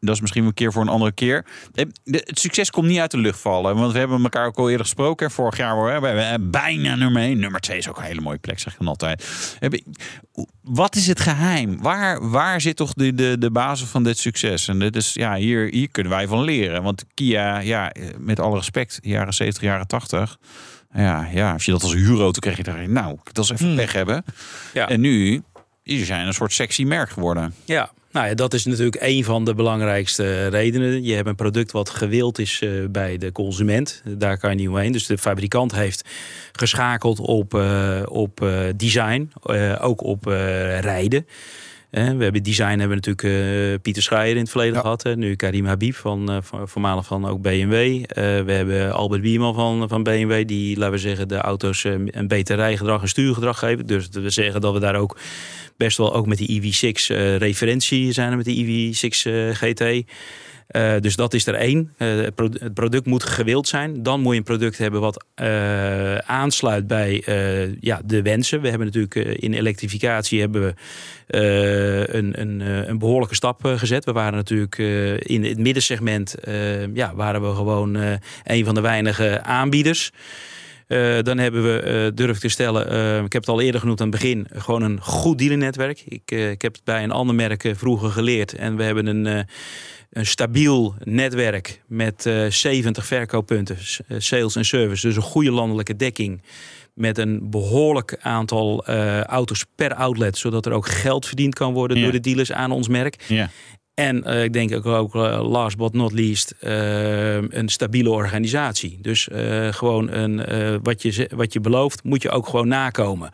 dat 0.00 0.14
is 0.14 0.20
misschien 0.20 0.44
een 0.44 0.54
keer 0.54 0.72
voor 0.72 0.82
een 0.82 0.88
andere 0.88 1.12
keer. 1.12 1.44
Eh, 1.74 1.84
Het 2.04 2.38
succes 2.38 2.70
komt 2.70 2.86
niet 2.86 2.98
uit 2.98 3.10
de 3.10 3.18
lucht 3.18 3.40
vallen. 3.40 3.76
Want 3.76 3.92
we 3.92 3.98
hebben 3.98 4.22
elkaar 4.22 4.46
ook 4.46 4.56
al 4.56 4.70
eerder 4.70 4.86
gesproken. 4.86 5.30
Vorig 5.30 5.56
jaar 5.56 5.76
hè, 5.76 6.00
we 6.00 6.06
hebben 6.06 6.30
eh, 6.30 6.34
bijna 6.40 6.94
nummer 6.94 7.22
1. 7.22 7.38
Nummer 7.38 7.60
2 7.60 7.78
is 7.78 7.88
ook 7.88 7.98
een 7.98 8.04
hele 8.04 8.20
mooie 8.20 8.38
plek, 8.38 8.58
zeg 8.58 8.72
ik 8.72 8.78
dan 8.78 8.88
altijd. 8.88 9.26
Wat 10.62 10.96
is 10.96 11.06
het 11.06 11.20
geheim? 11.20 11.82
Waar, 11.82 12.30
waar 12.30 12.60
zit 12.60 12.76
toch 12.76 12.92
de, 12.92 13.14
de, 13.14 13.36
de 13.38 13.50
basis 13.50 13.88
van 13.88 14.02
dit 14.02 14.18
succes? 14.18 14.68
En 14.68 14.78
dit 14.78 14.96
is, 14.96 15.12
ja, 15.14 15.34
hier, 15.34 15.68
hier 15.70 15.88
kunnen 15.90 16.12
wij 16.12 16.26
van 16.26 16.42
leren. 16.42 16.82
Want 16.82 17.04
Kia, 17.14 17.58
ja, 17.58 17.92
eh, 17.92 18.04
met 18.18 18.40
alle 18.40 18.56
respect, 18.56 18.98
jaren 19.02 19.34
70, 19.34 19.62
jaren 19.62 19.86
80. 19.86 20.38
Ja, 20.94 21.28
ja, 21.32 21.52
als 21.52 21.64
je 21.64 21.70
dat 21.70 21.82
als 21.82 21.94
huurauto 21.94 22.38
kreeg, 22.40 22.56
je 22.56 22.62
daar, 22.62 22.88
nou, 22.88 23.18
dat 23.32 23.44
is 23.44 23.50
even 23.50 23.74
pech 23.74 23.92
hebben. 23.92 24.24
Ja. 24.72 24.88
En 24.88 25.00
nu, 25.00 25.42
die 25.82 26.04
zijn 26.04 26.26
een 26.26 26.34
soort 26.34 26.52
sexy 26.52 26.84
merk 26.84 27.10
geworden. 27.10 27.54
Ja, 27.64 27.90
nou 28.10 28.26
ja, 28.26 28.34
dat 28.34 28.54
is 28.54 28.64
natuurlijk 28.64 28.96
een 29.00 29.24
van 29.24 29.44
de 29.44 29.54
belangrijkste 29.54 30.46
redenen. 30.46 31.04
Je 31.04 31.14
hebt 31.14 31.28
een 31.28 31.34
product 31.34 31.72
wat 31.72 31.90
gewild 31.90 32.38
is 32.38 32.60
eh, 32.62 32.70
bij 32.90 33.18
de 33.18 33.32
consument. 33.32 34.02
Daar 34.04 34.38
kan 34.38 34.50
je 34.50 34.56
niet 34.56 34.68
omheen. 34.68 34.92
Dus 34.92 35.06
de 35.06 35.18
fabrikant 35.18 35.74
heeft 35.74 36.08
geschakeld 36.52 37.18
op, 37.18 37.54
eh, 37.54 38.02
op 38.04 38.42
eh, 38.42 38.60
design, 38.76 39.32
ook 39.80 40.02
op 40.02 40.24
rijden. 40.80 41.26
We 41.90 42.00
hebben 42.00 42.42
design 42.42 42.78
hebben 42.78 43.00
natuurlijk 43.04 43.22
eh, 43.22 43.80
Pieter 43.82 44.02
Schreier 44.02 44.34
in 44.34 44.40
het 44.40 44.50
verleden 44.50 44.74
Ja. 44.74 44.80
gehad. 44.80 45.02
Hè. 45.02 45.16
Nu 45.16 45.34
Karim 45.34 45.66
Habib, 45.66 45.94
van, 45.94 46.30
eh, 46.30 46.36
voormalig 46.64 47.06
van 47.06 47.26
ook 47.26 47.42
BMW. 47.42 47.72
Eh, 47.74 48.04
we 48.44 48.52
hebben 48.52 48.92
Albert 48.92 49.22
Bierman 49.22 49.54
van, 49.54 49.88
van 49.88 50.02
BMW. 50.02 50.46
Die, 50.46 50.76
laten 50.76 50.92
we 50.92 50.98
zeggen, 50.98 51.28
de 51.28 51.36
auto's 51.36 51.84
een 51.84 52.28
beter 52.28 52.56
rijgedrag 52.56 53.02
en 53.02 53.08
stuurgedrag 53.08 53.58
geven. 53.58 53.86
Dus 53.86 54.08
we 54.10 54.30
zeggen 54.30 54.60
dat 54.60 54.72
we 54.72 54.80
daar 54.80 54.96
ook 54.96 55.16
best 55.78 55.96
wel 55.96 56.14
ook 56.14 56.26
met 56.26 56.38
die 56.38 56.60
EV6 56.62 57.10
eh, 57.10 57.36
referentie 57.36 58.12
zijn 58.12 58.36
met 58.36 58.44
die 58.44 58.92
EV6 58.94 59.26
eh, 59.26 59.50
GT. 59.52 60.04
Eh, 60.68 60.94
dus 61.00 61.16
dat 61.16 61.34
is 61.34 61.46
er 61.46 61.54
één. 61.54 61.94
Eh, 61.96 62.08
het 62.08 62.34
pro- 62.34 62.48
het 62.52 62.74
product 62.74 63.06
moet 63.06 63.22
gewild 63.22 63.68
zijn. 63.68 64.02
Dan 64.02 64.20
moet 64.20 64.32
je 64.32 64.38
een 64.38 64.44
product 64.44 64.78
hebben 64.78 65.00
wat 65.00 65.24
eh, 65.34 66.16
aansluit 66.16 66.86
bij 66.86 67.22
ja, 67.80 68.00
de 68.04 68.22
wensen. 68.22 68.60
We 68.60 68.68
hebben 68.68 68.86
natuurlijk 68.86 69.38
in 69.38 69.54
elektrificatie 69.54 70.40
hebben 70.40 70.62
we 70.62 70.74
een, 72.16 72.40
een, 72.40 72.60
een 72.88 72.98
behoorlijke 72.98 73.34
stap 73.34 73.64
gezet. 73.64 74.04
We 74.04 74.12
waren 74.12 74.32
natuurlijk 74.32 74.78
in 75.18 75.44
het 75.44 75.58
middensegment 75.58 76.34
ja, 76.94 77.14
waren 77.14 77.48
we 77.48 77.54
gewoon 77.54 77.94
een 78.44 78.64
van 78.64 78.74
de 78.74 78.80
weinige 78.80 79.42
aanbieders. 79.42 80.10
Dan 81.22 81.38
hebben 81.38 81.62
we, 81.62 81.80
eh, 81.80 82.06
durf 82.14 82.38
te 82.38 82.48
stellen, 82.48 82.84
ik 83.24 83.32
heb 83.32 83.42
het 83.42 83.50
al 83.50 83.60
eerder 83.60 83.80
genoemd 83.80 84.00
aan 84.00 84.10
het 84.10 84.20
begin, 84.20 84.46
gewoon 84.52 84.82
een 84.82 85.00
goed 85.00 85.38
dealernetwerk. 85.38 86.02
Ik, 86.08 86.30
ik 86.30 86.62
heb 86.62 86.72
het 86.72 86.84
bij 86.84 87.02
een 87.02 87.10
ander 87.10 87.34
merk 87.34 87.72
vroeger 87.76 88.10
geleerd. 88.10 88.54
En 88.54 88.76
we 88.76 88.82
hebben 88.82 89.06
een, 89.06 89.46
een 90.10 90.26
stabiel 90.26 90.94
netwerk 91.04 91.82
met 91.86 92.26
eh 92.26 92.46
70 92.46 93.06
verkooppunten, 93.06 93.76
s- 93.80 94.00
eh, 94.08 94.16
sales 94.20 94.56
en 94.56 94.64
service. 94.64 95.06
Dus 95.06 95.16
een 95.16 95.22
goede 95.22 95.50
landelijke 95.50 95.96
dekking. 95.96 96.42
Met 96.94 97.18
een 97.18 97.50
behoorlijk 97.50 98.16
aantal 98.20 98.84
eh, 98.86 99.20
auto's 99.22 99.64
per 99.74 99.94
outlet, 99.94 100.38
zodat 100.38 100.66
er 100.66 100.72
ook 100.72 100.88
geld 100.88 101.26
verdiend 101.26 101.54
kan 101.54 101.72
worden 101.72 101.96
Ja. 101.96 102.02
door 102.02 102.12
de 102.12 102.20
dealers 102.20 102.52
aan 102.52 102.70
ons 102.70 102.88
merk. 102.88 103.24
Ja. 103.28 103.50
En 103.98 104.24
eh, 104.24 104.44
ik 104.44 104.52
denk 104.52 104.74
ook, 104.74 104.86
ook 104.86 105.14
eh, 105.14 105.50
last 105.50 105.76
but 105.76 105.92
not 105.92 106.12
least, 106.12 106.54
eh, 106.60 107.34
een 107.34 107.68
stabiele 107.68 108.10
organisatie. 108.10 108.98
Dus 109.02 109.28
gewoon 109.70 110.10
een, 110.12 110.42
wat, 110.82 111.02
je, 111.02 111.30
wat 111.34 111.52
je 111.52 111.60
belooft, 111.60 112.04
moet 112.04 112.22
je 112.22 112.30
ook 112.30 112.48
gewoon 112.48 112.68
nakomen. 112.68 113.30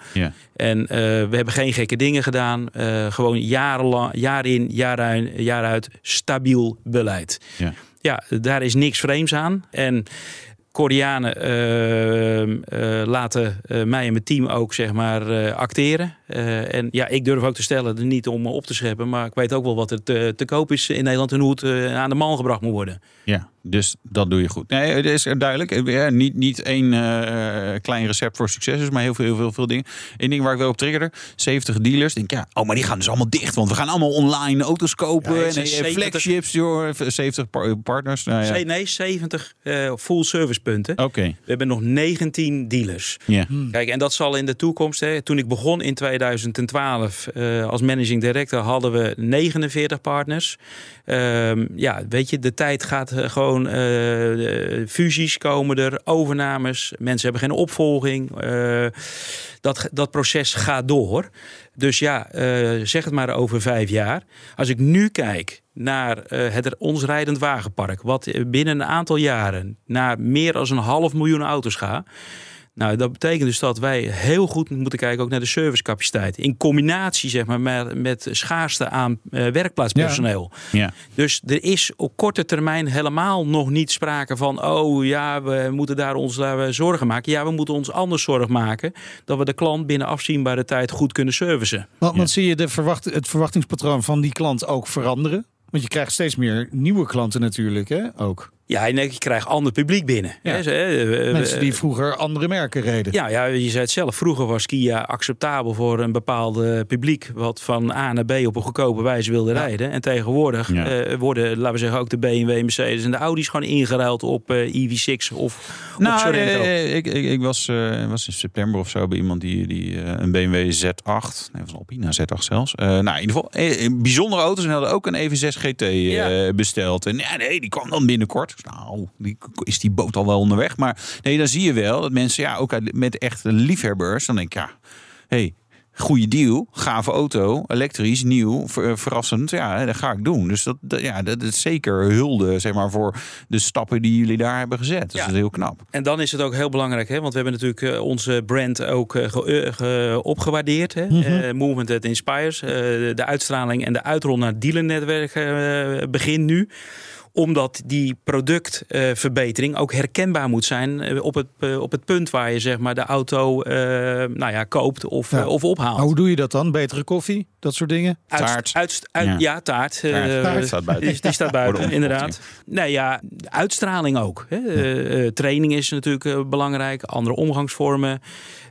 En 0.57 0.87
we 0.87 1.37
hebben 1.37 1.53
geen 1.53 1.73
gekke 1.73 1.97
dingen 1.97 2.23
gedaan. 2.23 2.67
Gewoon 3.11 3.41
jarenlang, 3.41 4.11
jaar 4.15 4.47
in, 4.47 4.69
jaar 4.69 4.99
uit, 4.99 5.31
jaar 5.37 5.65
uit, 5.65 5.89
stabiel 6.03 6.79
beleid. 6.85 7.41
Ja. 7.57 7.73
ja, 8.01 8.23
daar 8.41 8.63
is 8.63 8.75
niks 8.75 9.01
vreemds 9.01 9.35
aan. 9.35 9.65
En 9.71 10.07
Koreanen 10.75 11.37
eh, 11.37 12.43
eh, 12.43 13.07
laten 13.07 13.61
mij 13.69 14.07
en 14.07 14.13
mijn 14.13 14.25
team 14.25 14.47
ook 14.47 14.75
zeg 14.75 14.93
maar 14.93 15.53
acteren. 15.53 16.15
Eh, 16.27 16.75
en 16.75 16.89
ja, 16.91 17.09
ik 17.09 17.25
durf 17.25 17.43
ook 17.43 17.55
te 17.55 17.63
stellen, 17.63 17.99
er 17.99 18.05
niet 18.05 18.27
om 18.27 18.47
op 18.47 18.67
te 18.67 18.75
scheppen, 18.75 19.09
maar 19.09 19.27
ik 19.27 19.35
weet 19.35 19.53
ook 19.53 19.65
wel 19.65 19.75
wat 19.75 19.91
er 19.91 20.03
te, 20.03 20.33
te 20.37 20.45
koop 20.45 20.73
is 20.73 20.89
in 20.89 21.05
Nederland 21.05 21.33
en 21.33 21.41
hoe 21.41 21.51
het 21.51 21.63
eh, 21.63 21.97
aan 21.97 22.09
de 22.09 22.15
man 22.15 22.37
gebracht 22.37 22.61
moet 22.61 22.73
worden. 22.73 23.01
Ja, 23.25 23.49
dus 23.63 23.95
dat 24.03 24.31
doe 24.31 24.41
je 24.41 24.49
goed. 24.49 24.69
Nee, 24.71 24.93
het 24.93 25.05
is 25.05 25.27
duidelijk. 25.39 25.89
Ja, 25.89 26.11
niet, 26.11 26.35
niet 26.35 26.63
één 26.63 26.93
eh, 26.93 27.81
klein 27.81 28.07
recept 28.07 28.37
voor 28.37 28.49
succes, 28.49 28.81
is 28.81 28.91
maar 28.91 29.03
heel 29.03 29.15
veel, 29.15 29.25
heel 29.25 29.37
veel, 29.37 29.53
veel 29.53 29.67
dingen. 29.67 29.85
Eén 30.17 30.31
ding 30.31 30.43
waar 30.43 30.53
ik 30.53 30.59
wel 30.59 30.69
op 30.69 30.77
triggerde: 30.77 31.13
70 31.37 31.79
dealers. 31.79 32.15
Denk 32.15 32.31
ja, 32.31 32.47
oh, 32.53 32.67
maar 32.67 32.75
die 32.75 32.85
gaan 32.85 32.99
dus 32.99 33.09
allemaal 33.09 33.31
dicht, 33.31 33.55
want 33.55 33.69
we 33.69 33.75
gaan 33.75 33.89
allemaal 33.89 34.11
online 34.11 34.63
auto's 34.63 34.95
kopen 34.95 35.35
Ja, 35.35 35.41
het 35.41 35.57
en 35.57 35.63
eh, 35.63 35.69
70 35.69 36.03
flagships, 36.03 36.53
joh, 36.53 36.91
70 37.07 37.51
par- 37.51 37.77
partners. 37.77 38.25
Nou, 38.25 38.45
ja. 38.45 38.53
Nee, 38.53 38.65
nee, 38.65 38.87
70 38.87 39.55
eh, 39.63 39.93
full 39.97 40.23
service 40.23 40.61
punten. 40.61 40.99
Oké, 40.99 41.23
We 41.23 41.35
hebben 41.47 41.67
nog 41.67 41.81
19 41.81 42.69
dealers. 42.69 43.17
ja. 43.27 43.47
Kijk, 43.71 43.89
en 43.89 43.99
dat 43.99 44.13
zal 44.13 44.37
in 44.37 44.47
de 44.47 44.57
toekomst. 44.57 45.01
Hè, 45.01 45.23
toen 45.23 45.39
ik 45.39 45.49
begon 45.49 45.83
in 45.83 45.95
2012 46.17 47.27
eh, 47.27 47.67
als 47.67 47.81
managing 47.81 48.21
director 48.21 48.61
hadden 48.61 48.93
we 48.93 49.15
49 49.17 50.01
partners. 50.01 50.57
Ehm, 51.05 51.67
ja, 51.75 52.03
weet 52.09 52.31
je, 52.31 52.39
de 52.39 52.55
tijd 52.55 52.85
gaat 52.85 53.13
eh, 53.13 53.31
gewoon. 53.31 53.69
eh, 53.69 54.87
fusies 54.89 55.39
komen 55.39 55.77
er, 55.77 56.01
overnames. 56.05 56.93
Mensen 56.99 57.31
hebben 57.31 57.49
geen 57.49 57.59
opvolging. 57.59 58.31
dat, 59.61 59.89
dat 59.93 60.11
proces 60.11 60.55
gaat 60.55 60.89
door. 60.89 61.29
Dus 61.75 61.99
ja, 61.99 62.27
zeg 62.83 63.05
het 63.05 63.13
maar 63.13 63.31
over 63.31 63.61
vijf 63.61 63.91
jaar. 63.91 64.23
Als 64.57 64.69
ik 64.69 64.79
nu 64.79 65.09
kijk 65.09 65.63
naar 65.73 66.17
het 66.29 66.77
ons 66.79 67.05
rijdend 67.05 67.39
wagenpark, 67.39 68.03
wat 68.03 68.29
binnen 68.47 68.81
een 68.81 68.87
aantal 68.87 69.17
jaren 69.17 69.79
naar 69.87 70.21
meer 70.21 70.53
dan 70.53 70.67
een 70.71 70.77
half 70.77 71.15
miljoen 71.15 71.43
auto's 71.43 71.75
gaat 71.75 72.07
Nou, 72.75 72.97
dat 72.97 73.13
betekent 73.13 73.45
dus 73.45 73.59
dat 73.59 73.79
wij 73.79 74.01
heel 74.01 74.47
goed 74.47 74.71
moeten 74.71 74.99
kijken 74.99 75.25
ook 75.25 75.31
naar 75.31 75.41
de 75.41 75.47
servicecapaciteit. 75.47 76.39
In 76.39 76.57
combinatie 76.57 77.31
zeg 77.31 77.47
maar, 77.47 77.61
met, 77.61 77.95
met 77.95 78.29
schaarste 78.31 78.89
aan 78.89 79.19
uh, 79.31 79.47
werkplaatspersoneel. 79.49 80.51
Ja. 80.73 80.93
Dus 81.15 81.43
er 81.47 81.65
is 81.65 81.93
op 81.97 82.17
korte 82.17 82.45
termijn 82.45 82.87
helemaal 82.87 83.47
nog 83.47 83.71
niet 83.71 83.91
sprake 83.91 84.37
van... 84.37 84.65
oh 84.65 85.05
ja, 85.05 85.43
we 85.43 85.69
moeten 85.71 85.97
daar 85.97 86.15
ons 86.15 86.37
daar 86.37 86.75
zorgen 86.75 87.07
maken. 87.07 87.33
Ja, 87.33 87.45
we 87.45 87.51
moeten 87.51 87.75
ons 87.75 87.91
anders 87.91 88.23
zorgen 88.23 88.53
maken... 88.53 88.93
dat 89.25 89.39
we 89.39 89.45
de 89.45 89.53
klant 89.53 89.87
binnen 89.87 90.07
afzienbare 90.07 90.65
tijd 90.65 90.91
goed 90.91 91.13
kunnen 91.13 91.35
servicen. 91.35 91.89
Want, 91.99 92.17
want 92.17 92.31
zie 92.31 92.47
je 92.47 92.57
de 92.57 92.69
verwacht, 92.69 93.05
het 93.05 93.29
verwachtingspatroon 93.29 94.03
van 94.03 94.21
die 94.21 94.33
klant 94.33 94.67
ook 94.67 94.87
veranderen? 94.87 95.47
Want 95.71 95.83
je 95.83 95.89
krijgt 95.89 96.13
steeds 96.13 96.37
meer 96.37 96.69
nieuwe 96.71 97.07
klanten 97.07 97.41
natuurlijk, 97.41 97.89
hè? 97.89 98.03
Ook. 98.17 98.53
Ja, 98.67 98.89
en 98.89 98.97
je 98.97 99.19
krijgt 99.19 99.47
ander 99.47 99.73
publiek 99.73 100.07
binnen. 100.07 100.35
Ja. 100.43 100.53
Mensen 101.33 101.61
die 101.61 101.75
vroeger 101.75 102.17
andere 102.17 102.49
merken 102.49 102.83
reden. 102.83 103.13
Ja, 103.13 103.29
ja, 103.29 103.45
je 103.45 103.71
zei 103.71 103.83
het 103.83 103.91
zelf. 103.91 104.17
Vroeger 104.17 104.47
was 104.47 104.67
Kia 104.67 105.01
acceptabel 105.01 105.75
voor 105.75 106.01
een 106.01 106.13
bepaalde 106.13 106.85
publiek... 106.85 107.31
wat 107.35 107.63
van 107.63 107.93
A 107.93 108.13
naar 108.13 108.25
B 108.25 108.33
op 108.47 108.57
een 108.57 108.63
goedkope 108.63 109.03
wijze 109.03 109.31
wilde 109.31 109.53
rijden. 109.53 109.91
En 109.91 110.01
tegenwoordig 110.01 110.73
ja. 110.73 111.17
worden, 111.17 111.59
laten 111.59 111.73
we 111.73 111.79
zeggen, 111.79 111.99
ook 111.99 112.09
de 112.09 112.19
BMW, 112.19 112.63
Mercedes 112.63 113.05
en 113.05 113.11
de 113.11 113.17
Audi's... 113.17 113.49
gewoon 113.49 113.67
ingeruild 113.67 114.23
op 114.23 114.51
uh, 114.51 114.75
EV6 114.75 115.35
of 115.35 115.71
nou, 115.99 116.15
op 116.15 116.21
Sorento. 116.21 116.63
Uh, 116.63 116.95
ik, 116.95 117.07
ik, 117.07 117.25
ik 117.25 117.41
was, 117.41 117.69
uh, 117.69 118.07
was 118.07 118.27
in 118.27 118.33
september 118.33 118.81
of 118.81 118.89
zo 118.89 119.09
bij 119.09 119.19
iemand 119.19 119.41
die, 119.41 119.67
die 119.67 120.01
een 120.05 120.31
BMW 120.31 120.73
Z8... 120.73 121.51
Nee, 121.53 121.63
was 121.63 121.73
een 121.73 121.77
Alpina 121.77 122.11
Z8 122.21 122.39
zelfs. 122.39 122.75
nou, 122.75 123.09
in 123.09 123.21
ieder 123.21 123.37
geval 123.37 123.51
bijzondere 123.93 124.43
auto's 124.43 124.65
en 124.65 124.71
hadden 124.71 124.91
ook 124.91 125.07
een 125.07 125.31
EV6 125.31 125.49
GT 125.49 125.85
ja. 125.91 126.53
besteld. 126.53 127.07
En 127.07 127.17
ja, 127.17 127.37
nee, 127.37 127.61
die 127.61 127.71
kwam 127.71 127.91
dan 127.91 128.07
binnenkort. 128.07 128.54
Nou, 128.63 129.09
is 129.63 129.79
die 129.79 129.91
boot 129.91 130.17
al 130.17 130.27
wel 130.27 130.39
onderweg? 130.39 130.77
Maar 130.77 131.19
nee, 131.23 131.39
dan 131.39 131.49
zie 131.49 131.63
je 131.63 131.73
wel 131.73 132.01
dat 132.01 132.13
mensen, 132.13 132.43
ja, 132.43 132.57
ook 132.57 132.93
met 132.93 133.19
echte 133.19 133.53
liefhebbers, 133.53 134.27
dan 134.27 134.37
denk 134.37 134.55
ik, 134.55 134.55
ja, 134.55 134.71
hey, 135.29 135.55
goede 135.97 136.29
deal, 136.29 136.69
gave 136.73 137.11
auto, 137.11 137.63
elektrisch, 137.67 138.23
nieuw, 138.23 138.65
verrassend. 138.95 139.51
Ja, 139.51 139.85
dat 139.85 139.97
ga 139.97 140.13
ik 140.13 140.25
doen. 140.25 140.49
Dus 140.49 140.63
dat, 140.63 140.77
ja, 141.01 141.23
dat 141.23 141.43
is 141.43 141.61
zeker 141.61 142.03
hulde, 142.03 142.59
zeg 142.59 142.73
maar, 142.73 142.91
voor 142.91 143.15
de 143.49 143.59
stappen 143.59 144.03
die 144.03 144.19
jullie 144.19 144.37
daar 144.37 144.59
hebben 144.59 144.79
gezet. 144.79 145.11
Dus 145.11 145.21
ja. 145.21 145.27
dat 145.27 145.35
is 145.35 145.41
heel 145.41 145.51
knap. 145.51 145.83
En 145.91 146.03
dan 146.03 146.21
is 146.21 146.33
het 146.33 146.41
ook 146.41 146.55
heel 146.55 146.69
belangrijk, 146.69 147.09
hè, 147.09 147.21
want 147.21 147.35
we 147.35 147.41
hebben 147.41 147.61
natuurlijk 147.61 148.03
onze 148.03 148.43
brand 148.47 148.85
ook 148.85 149.13
ge, 149.13 150.21
opgewaardeerd. 150.23 150.95
Hè. 150.95 151.07
Mm 151.09 151.23
-hmm. 151.23 151.57
Movement 151.57 151.89
that 151.89 152.05
Inspires. 152.05 152.59
de 152.59 153.25
uitstraling 153.25 153.85
en 153.85 153.93
de 153.93 154.03
uitrol 154.03 154.39
naar 154.39 154.59
dealernetwerk 154.59 155.33
begint 156.11 156.45
nu 156.45 156.69
omdat 157.37 157.83
die 157.87 158.17
productverbetering 158.25 159.77
ook 159.77 159.93
herkenbaar 159.93 160.49
moet 160.49 160.65
zijn 160.65 161.21
op 161.21 161.35
het, 161.35 161.79
op 161.79 161.91
het 161.91 162.05
punt 162.05 162.31
waar 162.31 162.53
je 162.53 162.59
zeg 162.59 162.79
maar, 162.79 162.95
de 162.95 163.01
auto 163.01 163.63
uh, 163.63 163.73
nou 164.35 164.53
ja, 164.53 164.65
koopt 164.65 165.07
of, 165.07 165.31
ja. 165.31 165.47
of 165.47 165.65
ophaalt. 165.65 165.97
Maar 165.97 166.07
hoe 166.07 166.15
doe 166.15 166.31
je 166.31 166.37
dat 166.37 166.51
dan? 166.51 166.71
Betere 166.71 167.05
koffie? 167.05 167.47
Dat 167.59 167.75
soort 167.75 167.91
dingen? 167.91 168.19
Taart. 168.27 168.71
Uit, 168.75 169.09
uit, 169.11 169.27
ja. 169.27 169.35
ja. 169.39 169.61
taart. 169.61 170.01
taart. 170.01 170.67
staat 170.67 170.85
buiten. 170.85 171.09
Die, 171.13 171.21
die 171.21 171.33
staat 171.33 171.51
buiten, 171.53 171.91
inderdaad. 171.91 172.41
Nee, 172.67 172.91
ja, 172.91 173.21
uitstraling 173.49 174.19
ook. 174.19 174.47
Hè. 174.49 174.59
Uh, 174.59 175.31
training 175.31 175.75
is 175.75 175.91
natuurlijk 175.91 176.51
belangrijk. 176.51 177.03
Andere 177.03 177.37
omgangsvormen. 177.37 178.21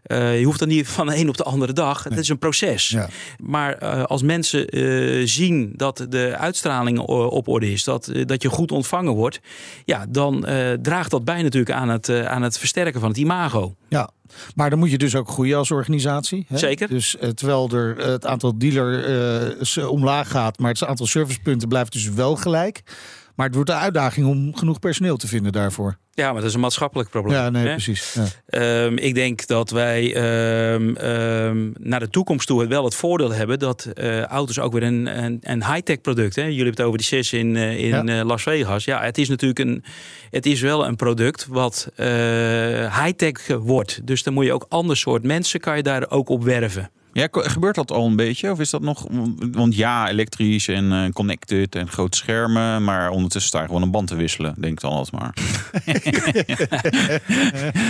Uh, 0.07 0.39
je 0.39 0.45
hoeft 0.45 0.59
dan 0.59 0.67
niet 0.67 0.87
van 0.87 1.07
de 1.07 1.17
een 1.17 1.29
op 1.29 1.37
de 1.37 1.43
andere 1.43 1.73
dag. 1.73 2.03
Het 2.03 2.17
is 2.17 2.29
een 2.29 2.37
proces. 2.37 2.89
Ja. 2.89 3.09
Maar 3.43 3.83
uh, 3.83 4.03
als 4.03 4.21
mensen 4.21 4.77
uh, 4.77 5.27
zien 5.27 5.73
dat 5.75 6.05
de 6.09 6.35
uitstraling 6.37 6.99
op 6.99 7.47
orde 7.47 7.71
is, 7.71 7.83
dat, 7.83 8.11
dat 8.25 8.41
je 8.41 8.49
goed 8.49 8.71
ontvangen 8.71 9.13
wordt, 9.13 9.39
ja, 9.85 10.05
dan 10.09 10.45
draagt 10.81 11.11
dat 11.11 11.25
bij 11.25 11.41
natuurlijk 11.41 11.75
aan 11.75 11.89
het, 11.89 12.09
aan 12.09 12.41
het 12.41 12.57
versterken 12.57 12.99
van 12.99 13.09
het 13.09 13.17
imago. 13.17 13.75
Ja, 13.89 14.09
maar 14.55 14.69
dan 14.69 14.79
moet 14.79 14.91
je 14.91 14.97
dus 14.97 15.15
ook 15.15 15.29
groeien 15.29 15.57
als 15.57 15.71
organisatie. 15.71 16.45
Hè? 16.47 16.57
Zeker. 16.57 16.87
Dus 16.87 17.15
terwijl 17.35 17.69
er 17.69 17.97
het 17.97 18.25
aantal 18.25 18.57
dealers 18.57 19.77
omlaag 19.77 20.29
gaat, 20.29 20.59
maar 20.59 20.71
het 20.71 20.83
aantal 20.83 21.07
servicepunten 21.07 21.67
blijft 21.67 21.91
dus 21.91 22.09
wel 22.09 22.35
gelijk. 22.35 22.83
Maar 23.35 23.45
het 23.45 23.55
wordt 23.55 23.69
een 23.69 23.75
uitdaging 23.75 24.27
om 24.27 24.55
genoeg 24.55 24.79
personeel 24.79 25.17
te 25.17 25.27
vinden 25.27 25.51
daarvoor. 25.51 25.97
Ja, 26.11 26.25
maar 26.31 26.39
dat 26.39 26.49
is 26.49 26.53
een 26.53 26.61
maatschappelijk 26.61 27.09
probleem. 27.09 27.35
Ja, 27.35 27.49
nee, 27.49 27.65
hè? 27.65 27.71
precies. 27.71 28.17
Ja. 28.47 28.83
Um, 28.85 28.97
ik 28.97 29.15
denk 29.15 29.47
dat 29.47 29.69
wij 29.69 30.15
um, 30.73 30.97
um, 30.97 31.73
naar 31.79 31.99
de 31.99 32.09
toekomst 32.09 32.47
toe 32.47 32.67
wel 32.67 32.83
het 32.83 32.95
voordeel 32.95 33.33
hebben 33.33 33.59
dat 33.59 33.87
uh, 33.95 34.21
auto's 34.21 34.59
ook 34.59 34.73
weer 34.73 34.83
een, 34.83 35.23
een, 35.23 35.37
een 35.41 35.65
high-tech 35.65 36.01
product. 36.01 36.35
Hè? 36.35 36.41
Jullie 36.41 36.57
hebben 36.57 36.75
het 36.75 36.85
over 36.85 36.97
die 36.97 37.07
CES 37.07 37.33
in, 37.33 37.55
uh, 37.55 37.79
in 37.79 38.05
ja. 38.05 38.19
uh, 38.19 38.25
Las 38.25 38.43
Vegas. 38.43 38.85
Ja, 38.85 39.01
het 39.01 39.17
is 39.17 39.29
natuurlijk 39.29 39.59
een, 39.59 39.83
het 40.29 40.45
is 40.45 40.61
wel 40.61 40.85
een 40.85 40.95
product 40.95 41.47
wat 41.49 41.91
high-tech 41.95 43.47
wordt. 43.47 44.07
Dus 44.07 44.23
dan 44.23 44.33
moet 44.33 44.45
je 44.45 44.53
ook 44.53 44.65
ander 44.69 44.97
soort 44.97 45.23
mensen 45.23 45.59
kan 45.59 45.75
je 45.75 45.83
daar 45.83 46.09
ook 46.09 46.29
op 46.29 46.43
werven. 46.43 46.91
Ja, 47.13 47.27
gebeurt 47.31 47.75
dat 47.75 47.91
al 47.91 48.05
een 48.05 48.15
beetje? 48.15 48.51
Of 48.51 48.59
is 48.59 48.69
dat 48.69 48.81
nog... 48.81 49.07
Want 49.51 49.75
ja, 49.75 50.09
elektrisch 50.09 50.67
en 50.67 50.91
uh, 50.91 51.09
connected 51.09 51.75
en 51.75 51.87
grote 51.87 52.17
schermen. 52.17 52.83
Maar 52.83 53.09
ondertussen 53.09 53.49
sta 53.49 53.61
je 53.61 53.67
gewoon 53.67 53.81
een 53.81 53.91
band 53.91 54.07
te 54.07 54.15
wisselen. 54.15 54.55
Denk 54.57 54.81
dan 54.81 54.91
altijd 54.91 55.21
maar. 55.21 55.33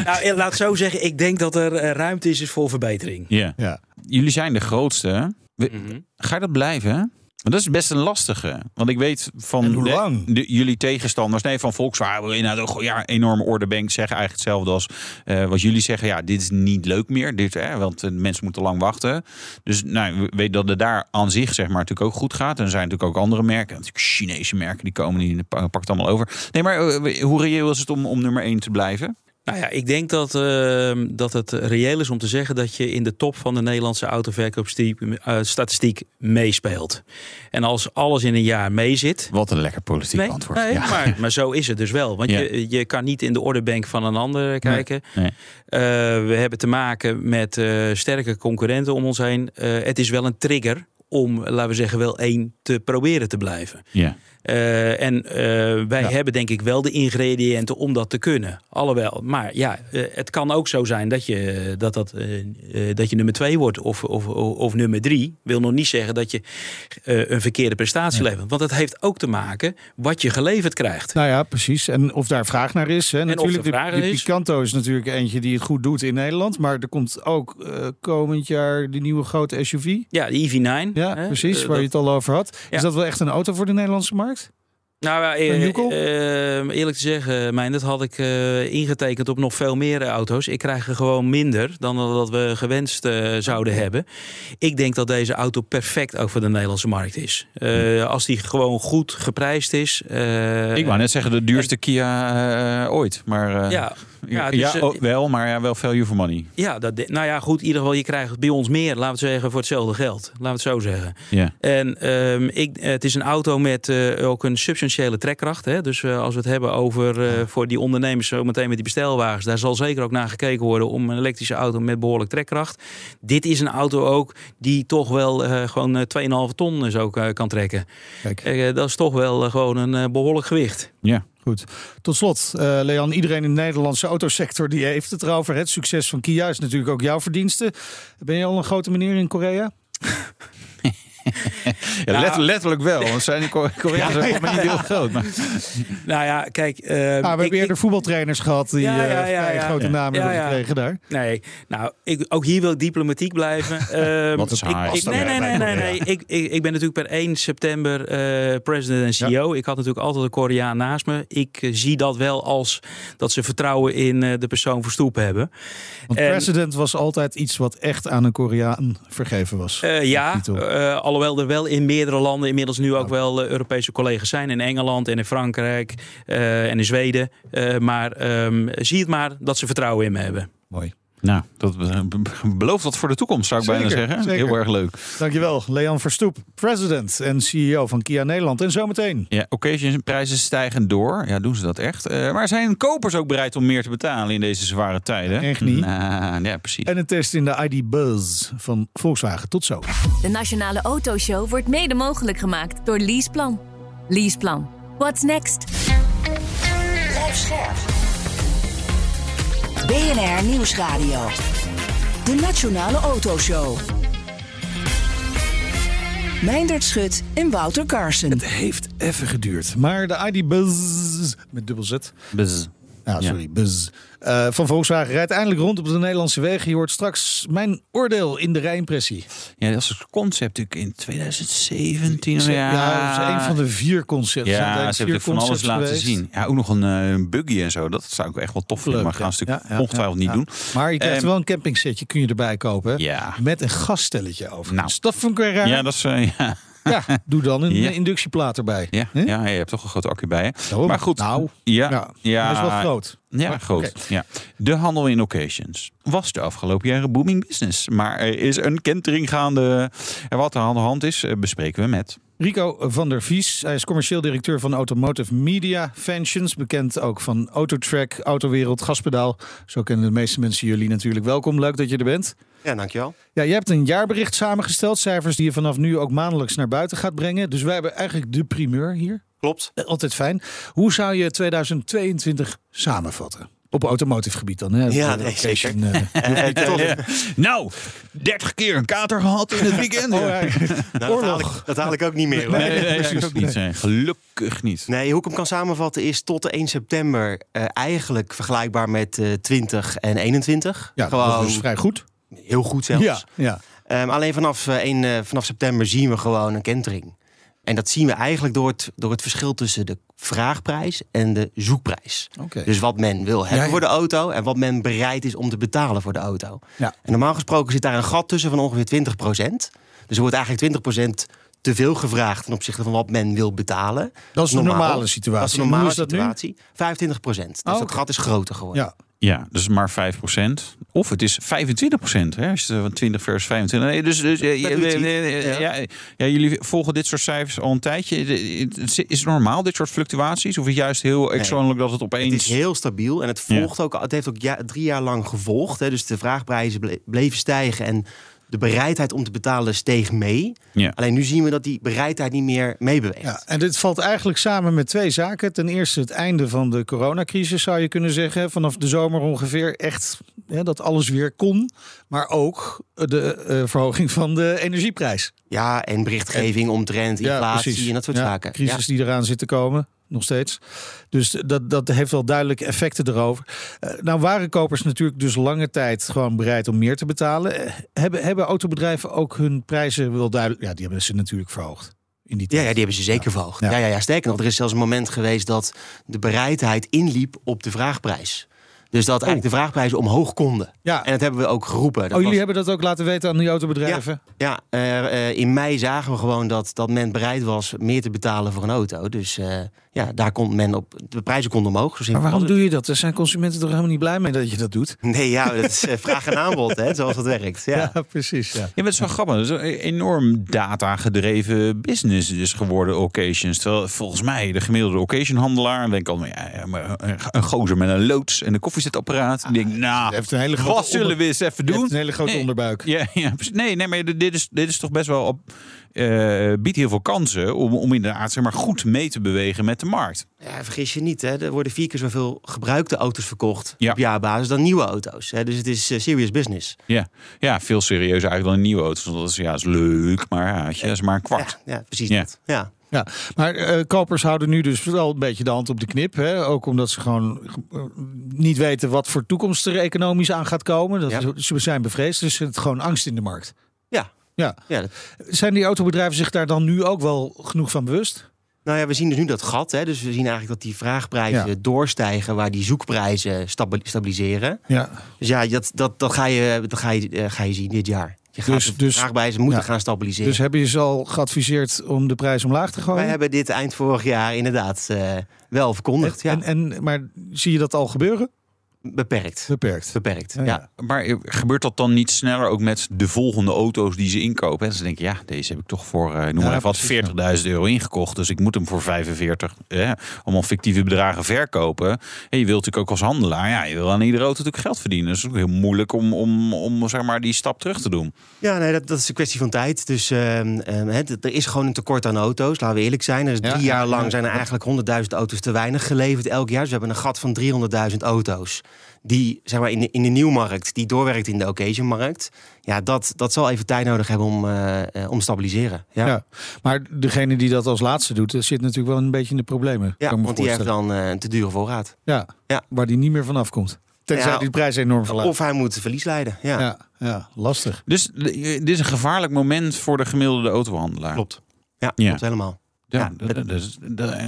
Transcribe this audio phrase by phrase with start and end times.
[0.23, 1.03] nou, laat zo zeggen.
[1.03, 3.25] Ik denk dat er ruimte is voor verbetering.
[3.29, 3.53] Ja.
[3.57, 3.79] ja.
[4.01, 5.33] Jullie zijn de grootste.
[5.55, 6.05] We, mm -hmm.
[6.17, 7.11] Ga je dat blijven?
[7.43, 8.61] Maar dat is best een lastige.
[8.73, 9.83] Want ik weet van?
[9.83, 14.87] De, de, jullie tegenstanders, nee, van Volkswagen, nou, ja, enorme orderbank zeggen eigenlijk hetzelfde als
[15.25, 16.07] uh, wat jullie zeggen.
[16.07, 19.23] Ja, dit is niet leuk meer, dit, hè, want uh, mensen moeten lang wachten.
[19.63, 22.57] Dus nou, we weten dat het daar aan zich zeg maar natuurlijk ook goed gaat.
[22.57, 25.89] En er zijn natuurlijk ook andere merken, natuurlijk Chinese merken, die komen die pakt het
[25.89, 26.29] allemaal over.
[26.51, 29.17] Nee, maar uh, hoe reëel is het om, om nummer 1 te blijven?
[29.43, 32.91] Nou ja, ik denk dat, uh, dat het reëel is om te zeggen dat je
[32.91, 37.03] in de top van de Nederlandse autoverkoopstatistiek uh, meespeelt.
[37.49, 39.29] En als alles in een jaar meezit.
[39.31, 40.59] Wat een lekker politiek nee, antwoord.
[40.59, 40.89] Nee, ja.
[40.89, 42.17] maar, maar zo is het dus wel.
[42.17, 42.39] Want ja.
[42.39, 45.01] je, je kan niet in de orderbank van een ander kijken.
[45.15, 45.25] Nee.
[45.25, 45.31] Uh,
[46.27, 47.61] we hebben te maken met
[47.93, 49.49] sterke concurrenten om ons heen.
[49.59, 53.81] het is wel een trigger om, laten we zeggen, wel één te proberen te blijven.
[53.91, 54.17] Ja.
[54.43, 55.31] Uh, en uh,
[55.87, 56.09] wij ja.
[56.09, 58.59] hebben denk ik wel de ingrediënten om dat te kunnen.
[58.69, 62.13] Alhoewel, maar ja, uh, het kan ook zo zijn dat je, dat dat,
[62.93, 65.35] dat je nummer twee wordt of, of, of nummer drie.
[65.43, 66.41] Wil nog niet zeggen dat je
[67.03, 68.29] een verkeerde prestatie ja.
[68.29, 68.49] levert.
[68.49, 71.13] Want het heeft ook te maken wat je geleverd krijgt.
[71.13, 71.87] Nou ja, precies.
[71.87, 73.11] En of daar vraag naar is.
[73.11, 73.19] Hè.
[73.19, 76.59] En natuurlijk, de, de, de Picanto is natuurlijk eentje die het goed doet in Nederland.
[76.59, 77.55] Maar er komt ook
[77.99, 79.97] komend jaar die nieuwe grote SUV.
[80.09, 80.93] Ja, de EV9.
[80.93, 81.27] Ja, hè?
[81.27, 81.65] precies.
[81.65, 82.57] waar je het al over had.
[82.69, 84.32] Is dat wel echt een auto voor de Nederlandse markt?
[85.03, 89.75] Nou, uh, uh, eerlijk te zeggen, mijn, dat had ik uh, ingetekend op nog veel
[89.75, 90.47] meer auto's.
[90.47, 93.07] Ik krijg er gewoon minder dan dat we gewenst
[93.39, 94.05] zouden hebben.
[94.57, 97.47] Ik denk dat deze auto perfect ook voor de Nederlandse markt is.
[98.07, 100.01] als die gewoon goed geprijsd is.
[100.75, 103.21] ik wou net zeggen, de duurste en, Kia ooit.
[103.25, 103.95] Maar, ja,
[104.27, 106.45] ja, dus, ja oh, wel, maar ja, wel value for money.
[106.53, 107.59] Ja, dat, nou ja, goed.
[107.59, 110.31] In ieder geval, je krijgt bij ons meer, laten we zeggen, voor hetzelfde geld.
[110.31, 111.15] Laten we het zo zeggen.
[111.29, 111.53] Ja.
[111.59, 115.65] En um, ik, het is een auto met uh, ook een substantiële trekkracht.
[115.65, 115.81] Hè?
[115.81, 118.83] Dus uh, als we het hebben over uh, voor die ondernemers zo meteen met die
[118.83, 122.83] bestelwagens, daar zal zeker ook naar gekeken worden om een elektrische auto met behoorlijk trekkracht.
[123.21, 126.05] Dit is een auto ook die toch wel gewoon
[126.49, 127.85] 2,5 ton zo kan trekken.
[128.21, 128.75] Kijk.
[128.75, 130.91] dat is toch wel gewoon een behoorlijk gewicht.
[131.01, 131.25] Ja.
[131.43, 131.63] Goed.
[132.01, 135.55] Tot slot, uh, Leon, iedereen in de Nederlandse autosector die heeft het erover.
[135.55, 137.73] Het succes van Kia is natuurlijk ook jouw verdienste.
[138.19, 139.71] Ben je al een grote meneer in Korea?
[142.05, 145.11] ja, let, letterlijk wel, want zijn Koreanen ja, ja, niet heel groot.
[145.11, 145.25] Maar...
[146.05, 146.81] Nou ja, kijk...
[146.81, 150.99] Uh, we hebben eerder voetbaltrainers gehad die ja, uh, grote namen hebben gekregen daar.
[151.07, 153.77] Nee, nou, ik, ook hier wil ik diplomatiek blijven.
[154.31, 155.99] uh, Wat is ik, ik, nee, nee, nee, nee, nee.
[155.99, 159.53] Ik, ik, ik ben natuurlijk per 1 september uh, president en CEO.
[159.53, 161.25] Ik had natuurlijk altijd een Koreaan naast me.
[161.27, 162.79] Ik uh, zie dat wel als
[163.17, 165.51] dat ze vertrouwen in uh, de persoon Verstoepen hebben.
[166.07, 169.79] Want en, president was altijd iets wat echt aan een Koreaan vergeven was.
[170.01, 170.41] ja,
[171.13, 174.49] alhoewel er wel in meerdere landen inmiddels nu ook wel uh, Europese collega's zijn.
[174.49, 175.93] In Engeland en in Frankrijk
[176.25, 177.29] uh, en in Zweden.
[177.51, 180.49] Uh, maar um, zie het maar dat ze vertrouwen in me hebben.
[180.67, 180.93] Mooi.
[181.23, 181.75] Nou, dat
[182.57, 184.23] belooft wat voor de toekomst, zou ik zeker, bijna zeggen.
[184.23, 184.45] Zeker.
[184.45, 184.97] Heel erg leuk.
[185.19, 188.61] Dankjewel, Leon Verstoep, president en CEO van Kia Nederland.
[188.61, 189.25] En zometeen.
[189.29, 191.23] Ja, occasionprijzen stijgen door.
[191.27, 192.11] Ja, doen ze dat echt?
[192.11, 195.41] Uh, maar zijn kopers ook bereid om meer te betalen in deze zware tijden?
[195.41, 195.79] Echt niet.
[195.79, 196.85] Nou, ja, precies.
[196.85, 199.49] En een test in de ID Buzz van Volkswagen.
[199.49, 199.79] Tot zo.
[200.21, 203.59] De Nationale Autoshow wordt mede mogelijk gemaakt door Leaseplan.
[204.09, 204.69] Leaseplan.
[204.97, 205.65] What's next?
[207.13, 208.02] Blijf scherp.
[209.93, 211.29] BNR Nieuwsradio.
[212.25, 213.77] De Nationale Autoshow.
[216.41, 218.29] Meindert Schut en Wouter Carson.
[218.29, 219.75] Het heeft even geduurd.
[219.75, 221.97] Maar de ID Buzz met dubbel Z.
[222.29, 222.67] Buzz.
[223.05, 223.49] Ja, sorry.
[223.49, 223.89] Buzz.
[224.21, 226.69] Uh, van Volkswagen rijdt eindelijk rond op de Nederlandse wegen.
[226.69, 229.25] Je hoort straks mijn oordeel in de rijimpressie.
[229.57, 232.41] Ja, dat is het concept natuurlijk in 2017.
[232.41, 234.53] Ja, ja dat is een van de vier concepten.
[234.53, 236.05] Ja, ze hebben van alles laten geweest.
[236.05, 236.29] zien.
[236.31, 237.89] Ja, ook nog een uh, buggy en zo.
[237.89, 239.03] Dat zou ik echt wel tof vinden.
[239.03, 240.47] Maar gaan ja, ja, ongetwijfeld niet doen.
[240.73, 242.97] Maar je krijgt um, wel een campingsetje, kun je erbij kopen.
[242.97, 243.35] Ja.
[243.41, 244.73] Met een gasstelletje over.
[244.73, 245.67] Nou, dat vond ik weer raar.
[245.67, 246.03] Ja, dat is...
[246.03, 246.57] Uh, ja.
[246.83, 247.89] Ja, doe dan een ja.
[247.89, 248.87] inductieplaat erbij.
[248.91, 249.07] Ja,
[249.47, 250.53] je hebt toch een groot accu bij.
[250.87, 251.17] Maar goed.
[251.17, 253.17] Nou, ja, ja, ja, dat is wel groot.
[253.29, 253.89] Ja, maar, groot.
[253.89, 254.01] Okay.
[254.09, 254.25] Ja.
[254.57, 257.89] De handel in occasions was de afgelopen jaren booming business.
[257.89, 259.91] Maar er is een kentering gaande.
[260.29, 262.17] En wat er aan de hand is, bespreken we met...
[262.43, 263.61] Rico van der Vies.
[263.61, 266.55] Hij is commercieel directeur van Automotive Media Ventions.
[266.55, 269.37] Bekend ook van Autotrack, Autowereld, Gaspedaal.
[269.65, 271.25] Zo kennen de meeste mensen jullie natuurlijk.
[271.25, 272.35] Welkom, leuk dat je er bent.
[272.63, 273.15] Ja, dankjewel.
[273.33, 274.97] Ja, je hebt een jaarbericht samengesteld.
[274.97, 277.49] Cijfers die je vanaf nu ook maandelijks naar buiten gaat brengen.
[277.49, 279.23] Dus wij hebben eigenlijk de primeur hier.
[279.39, 279.71] Klopt.
[279.85, 280.41] Altijd fijn.
[280.71, 283.49] Hoe zou je 2022 samenvatten?
[283.73, 284.87] Op automotive gebied dan, hè?
[284.87, 285.75] Ja, nee, zeker.
[285.75, 285.93] Uh,
[286.29, 286.91] uh, uh,
[287.35, 287.71] nou,
[288.11, 290.13] 30 keer een kater gehad in het weekend.
[290.13, 290.41] Oh, ja.
[290.99, 292.45] nou, dat, haal ik, dat, haal ik, ook niet meer.
[292.45, 292.57] Hoor.
[292.57, 293.53] Nee, nee, nee, ook niet.
[293.53, 293.73] Nee.
[293.73, 294.87] Gelukkig niet.
[294.87, 297.41] Nee, hoe ik hem kan samenvatten is tot de 1 september
[297.73, 300.91] eigenlijk vergelijkbaar met 20 en 21.
[300.95, 302.03] Ja, Gewoon, dat is vrij goed.
[302.35, 303.03] Heel goed zelfs.
[303.03, 303.59] Ja, ja.
[304.01, 307.13] Um, alleen vanaf, 1, vanaf september zien we gewoon een kentering.
[307.63, 311.51] En dat zien we eigenlijk door het, door het verschil tussen de vraagprijs en de
[311.55, 312.29] zoekprijs.
[312.39, 312.63] Okay.
[312.63, 313.69] Dus wat men wil hebben ja, ja.
[313.69, 316.59] voor de auto en wat men bereid is om te betalen voor de auto.
[316.75, 316.95] Ja.
[317.03, 319.53] En normaal gesproken zit daar een gat tussen van ongeveer 20%
[320.07, 320.81] Dus er wordt eigenlijk 20
[321.63, 324.11] te veel gevraagd ten opzichte van wat men wil betalen.
[324.33, 324.77] Dat is de Normaal.
[324.77, 325.39] normale situatie.
[325.39, 326.57] Dat is de normale is dat situatie.
[326.73, 328.83] 25 Dus Oh, dat gat is groter geworden.
[328.83, 328.95] Ja.
[329.17, 330.53] Ja, dus maar 5%
[330.91, 331.47] Of het is 25%
[332.35, 333.89] hè, als je van 20 versus 25.
[333.89, 334.69] Nee, dus, dus ja, ja,
[335.59, 335.85] ja,
[336.17, 338.17] ja, jullie volgen dit soort cijfers al een tijdje.
[338.17, 340.57] Is het normaal, dit soort fluctuaties?
[340.57, 342.33] Of is het juist heel extreemlijk dat het opeens...
[342.33, 345.27] Het is heel stabiel en het, volgt ook, het heeft ook ja, drie jaar lang
[345.27, 345.79] gevolgd.
[345.79, 348.05] Hè, dus de vraagprijzen ble bleven stijgen en
[348.53, 350.53] de bereidheid om te betalen steeg mee.
[350.71, 350.91] Ja.
[350.95, 353.21] Alleen nu zien we dat die bereidheid niet meer meebeweegt.
[353.21, 355.53] Ja, en dit valt eigenlijk samen met twee zaken.
[355.53, 358.51] Ten eerste het einde van de coronacrisis zou je kunnen zeggen.
[358.51, 361.69] Vanaf de zomer ongeveer echt hè, dat alles weer kon.
[362.07, 365.31] Maar ook de uh, verhoging van de energieprijs.
[365.47, 368.51] Ja, en berichtgeving en, omtrent inflatie ja, en dat soort ja, zaken.
[368.51, 370.59] Crisis die eraan zit te komen nog steeds.
[371.09, 373.47] Dus dat, dat heeft wel duidelijke effecten erover.
[373.79, 377.65] Uh, nou waren kopers natuurlijk dus lange tijd gewoon bereid om meer te betalen.
[377.65, 380.61] Uh, hebben, hebben autobedrijven ook hun prijzen wel duidelijk...
[380.61, 381.95] Ja, die hebben ze natuurlijk verhoogd.
[382.25, 383.31] In die ja, ja, die hebben ze zeker ja.
[383.31, 383.59] verhoogd.
[383.59, 383.71] Ja.
[383.71, 385.73] Ja, ja, ja, sterker nog, er is zelfs een moment geweest dat
[386.05, 388.47] de bereidheid inliep op de vraagprijs.
[388.93, 389.51] Dus dat eigenlijk oh.
[389.51, 390.73] de vraagprijzen omhoog konden.
[390.81, 391.05] Ja.
[391.05, 392.01] En dat hebben we ook geroepen.
[392.01, 392.37] Dat oh, jullie was...
[392.37, 394.21] hebben dat ook laten weten aan die autobedrijven?
[394.37, 398.01] Ja, ja uh, uh, in mei zagen we gewoon dat, dat men bereid was meer
[398.01, 399.09] te betalen voor een auto.
[399.09, 399.45] Dus uh,
[399.91, 401.01] ja, daar kon men op.
[401.09, 401.97] De prijzen konden omhoog.
[402.03, 402.87] Zo maar waarom doe je dat?
[402.87, 404.97] Er zijn consumenten toch helemaal niet blij mee dat je dat doet?
[405.01, 407.63] Nee, ja, dat is vraag en aanbod, hè, zoals het werkt.
[407.65, 408.51] Ja, ja precies.
[408.51, 408.69] Ja.
[408.75, 409.35] ja, het is wel grappig.
[409.35, 413.57] Het is een enorm data-gedreven business is geworden, occasions.
[413.57, 416.65] Terwijl volgens mij de gemiddelde occasionhandelaar denkt al, ja,
[417.31, 419.43] een gozer met een loods en een koffie koffiezetapparaat.
[419.47, 421.83] Ik denk, nou, heeft een hele grote wat zullen onder- we eens even doen?
[421.83, 422.39] een hele grote Nee.
[422.39, 422.85] onderbuik.
[422.85, 425.39] Ja, ja, nee, nee, maar dit is, dit is toch best wel op.
[425.93, 429.79] eh, biedt heel veel kansen om, om inderdaad zeg maar, goed mee te bewegen met
[429.79, 430.25] de markt.
[430.39, 431.41] Ja, vergis je niet, hè.
[431.41, 433.91] er worden vier keer zoveel gebruikte auto's verkocht Ja.
[433.91, 435.31] op jaarbasis dan nieuwe auto's.
[435.31, 435.43] Hè.
[435.43, 436.75] Dus het is eh, serious business.
[436.85, 437.07] Ja,
[437.39, 439.01] ja veel serieuzer eigenlijk dan een nieuwe auto.
[439.05, 441.59] Want dat is, ja, is leuk, maar ja, weet je, dat is maar een kwart.
[441.65, 442.19] Ja, ja precies Ja.
[442.19, 442.39] dat.
[442.45, 442.71] Ja.
[442.93, 446.15] Ja, maar eh, kopers houden nu dus wel een beetje de hand op de knip.
[446.15, 446.45] Hè?
[446.45, 447.39] Ook omdat ze gewoon
[447.71, 447.81] eh,
[448.29, 450.99] niet weten wat voor toekomst er economisch aan gaat komen.
[450.99, 451.21] Dat Ja.
[451.35, 453.53] ze zijn bevreesd, dus er is gewoon angst in de markt.
[453.87, 454.11] Ja.
[454.35, 454.55] Ja.
[454.67, 454.91] Ja, dat-
[455.27, 458.31] Zijn die autobedrijven zich daar dan nu ook wel genoeg van bewust?
[458.63, 459.71] Nou ja, we zien dus nu dat gat.
[459.71, 459.85] Hè.
[459.85, 461.55] Dus we zien eigenlijk dat die vraagprijzen Ja.
[461.59, 462.35] doorstijgen...
[462.35, 464.59] waar die zoekprijzen stabi- stabiliseren.
[464.67, 464.89] Ja.
[465.19, 467.87] Dus ja, dat, dat, dat, ga, je, dat ga, je, eh, ga je zien dit
[467.87, 468.17] jaar.
[468.35, 469.65] Je gaat Dus- dus- vraagprijzen moeten ja.
[469.65, 470.29] gaan stabiliseren.
[470.29, 473.01] Dus hebben je ze al geadviseerd om de prijs omlaag te gooien?
[473.01, 475.17] Wij hebben dit eind vorig jaar inderdaad eh,
[475.49, 476.21] wel verkondigd.
[476.21, 476.31] Ja.
[476.31, 478.29] en, en, maar zie je dat al gebeuren?
[478.91, 479.45] Beperkt.
[479.49, 479.93] Beperkt.
[479.93, 480.69] Beperkt, Ja, ja.
[480.77, 480.83] ja.
[480.85, 484.67] Maar gebeurt dat dan niet sneller ook met de volgende auto's die ze inkopen?
[484.67, 486.77] En ze denken, ja, deze heb ik toch voor, eh, noem Ja, maar even wat,
[487.39, 488.15] 40.000 euro ingekocht.
[488.15, 489.91] Dus ik moet hem voor 45, eh,
[490.23, 491.89] allemaal fictieve bedragen verkopen.
[492.29, 494.79] En je wilt natuurlijk ook als handelaar, ja, je wil aan iedere auto natuurlijk geld
[494.79, 495.11] verdienen.
[495.11, 497.89] Dus het is ook heel moeilijk om, om, om zeg maar, die stap terug te
[497.89, 498.13] doen.
[498.39, 499.87] Ja, nee, dat, dat is een kwestie van tijd.
[499.87, 502.59] Dus hè, d- er is gewoon een tekort aan auto's.
[502.59, 503.27] Laten we eerlijk zijn.
[503.27, 504.09] Er is drie ja, jaar lang ja.
[504.09, 504.63] zijn er eigenlijk
[505.01, 506.61] 100.000 auto's te weinig geleverd elk jaar.
[506.61, 507.37] Dus we hebben een gat van
[507.91, 508.61] 300.000 auto's.
[509.05, 512.29] Die zeg maar, in, de, in de nieuwmarkt, die doorwerkt in de occasionmarkt.
[512.61, 515.85] Ja, dat, dat zal even tijd nodig hebben om, eh, eh, om te stabiliseren.
[515.91, 516.25] Ja, Ja.
[516.61, 519.43] Maar degene die dat als laatste doet, eh, zit natuurlijk wel een beetje in de
[519.43, 519.95] problemen.
[519.97, 521.97] Ja, want die heeft dan een te dure voorraad.
[522.03, 522.27] Ja.
[522.47, 522.61] Ja.
[522.69, 523.79] waar die niet meer vanaf komt.
[524.03, 525.27] Tenzij Ja, die prijs enorm verlaagt.
[525.29, 526.37] Of hij moet verlies leiden.
[526.41, 527.81] Ja, ja, ja, lastig.
[527.85, 531.13] Dus dit is een gevaarlijk moment voor de gemiddelde autohandelaar.
[531.13, 531.41] klopt.
[531.77, 532.07] Ja, Ja.
[532.07, 532.59] klopt helemaal.
[532.99, 533.77] Ja, Ja, dat, is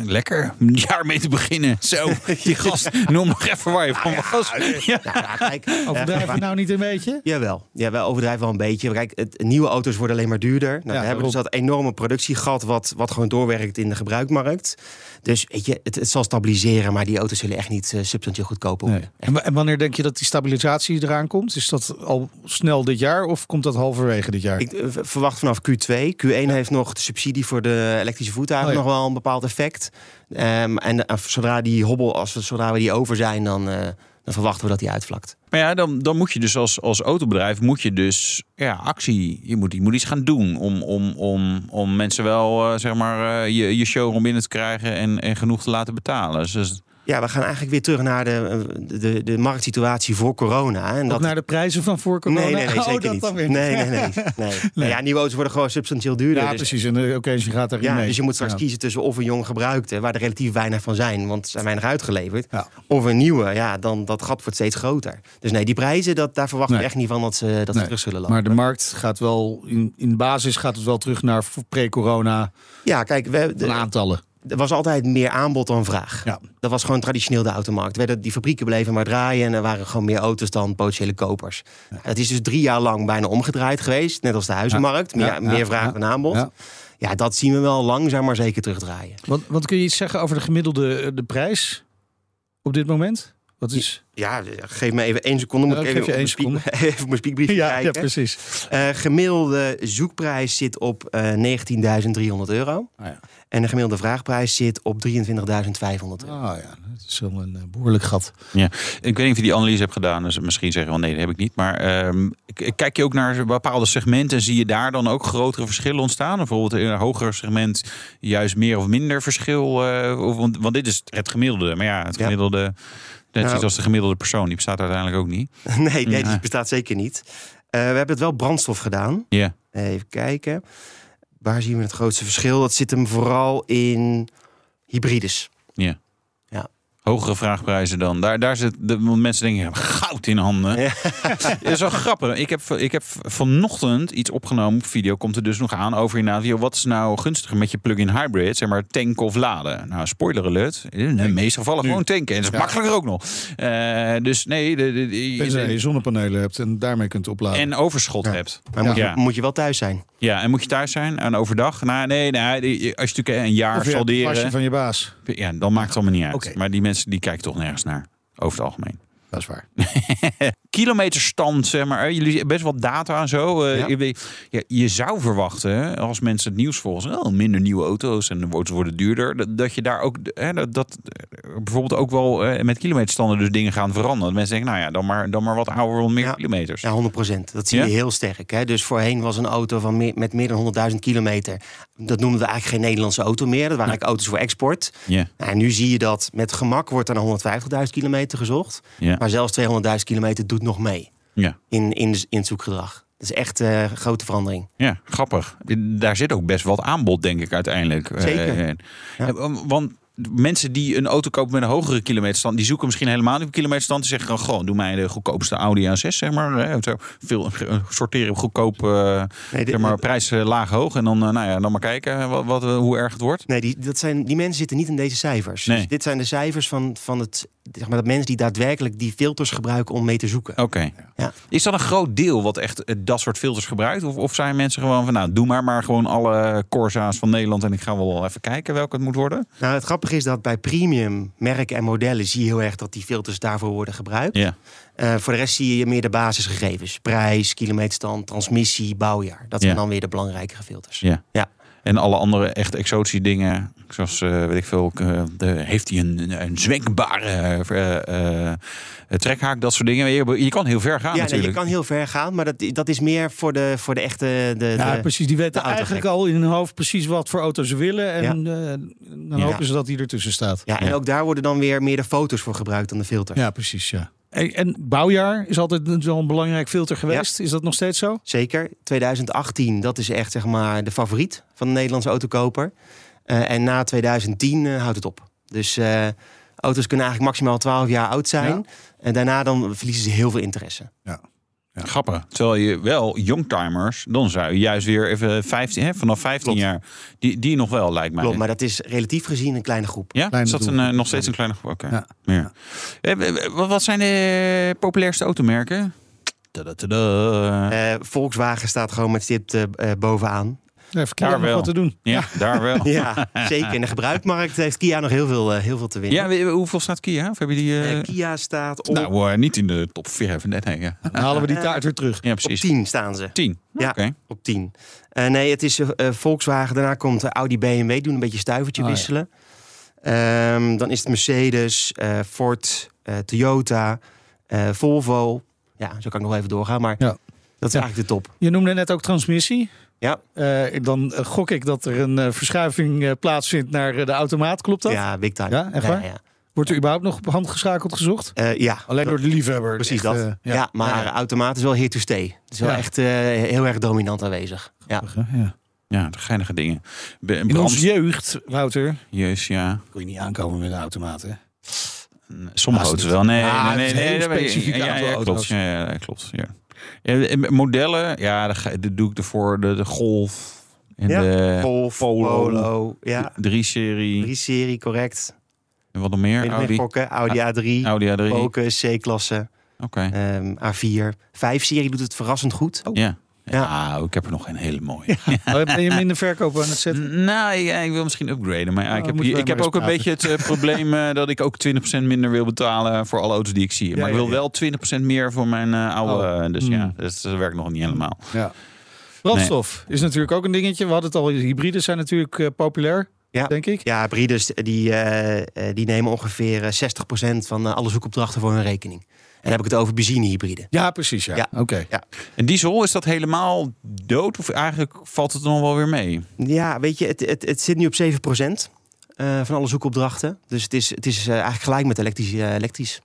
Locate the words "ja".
4.86-5.00, 5.04-5.36, 7.74-7.92, 28.70-28.76, 35.60-35.74, 38.56-38.74, 47.06-47.22, 54.90-55.02, 56.44-56.50, 57.84-57.94, 58.52-58.58, 62.52-62.68, 63.54-63.78, 72.84-73.04, 76.26-76.40, 85.26-85.34, 85.34-85.40, 85.86-85.92, 86.36-86.50, 86.98-87.16, 94.14-94.44, 95.76-95.82, 97.52-97.68, 97.94-98.00, 103.06-103.20, 106.58-106.70, 108.52-108.66, 121.86-122.04, 122.18-122.24, 129.30-129.56, 135.74-135.84, 135.86-136.00, 140.82-140.94, 158.96-159.10, 160.18-160.42, 165.26-165.52, 173.68-173.88, 174.50-174.62, 184.84-184.92, 186.82-187.02, 195.06-195.28, 198.98-199.18, 201.34-201.58, 204.78-205.00, 221.34-221.60, 231.16-231.34, 244.38-244.56, 249.74-249.80, 251.00-251.24, 251.32-251.50, 261.10-261.12, 264.78-264.96, 269.40-269.46, 270.66-270.80, 273.40-273.50, 273.90-274.12, 291.76-291.82, 300.14-300.28, 301.90-302.06, 302.24-302.52, 312.04-312.24, 312.88-313.30, 316.38-316.50, 320.80-320.98, 322.22-322.32, 323.74-323.90, 328.84-328.88, 335.78-335.92, 337.00-337.18, 337.74-337.80, 340.00-340.20, 344.92-345.18, 345.50-345.70, 346.04-346.14, 348.58-348.78, 350.42-350.70, 352.70-352.78, 354.88-355.02, 355.34-355.56, 355.88-356.10, 359.48-359.80, 362.86-362.92, 363.40-363.76, 364.78-364.98, 364.98-365.16, 368.22-368.48, 371.10-371.22, 373.02-373.32, 382.94-383.18, 383.46-383.98, 387.58-387.80, 388.84-388.90, 394.00-394.06, 394.12-394.18, 394.26-394.32, 396.68-396.94, 398.34-398.52, 403.32-403.48, 403.84-404.02, 410.70-410.92, 411.26-411.36, 411.36-411.48, 411.90-412.04, 416.38-416.80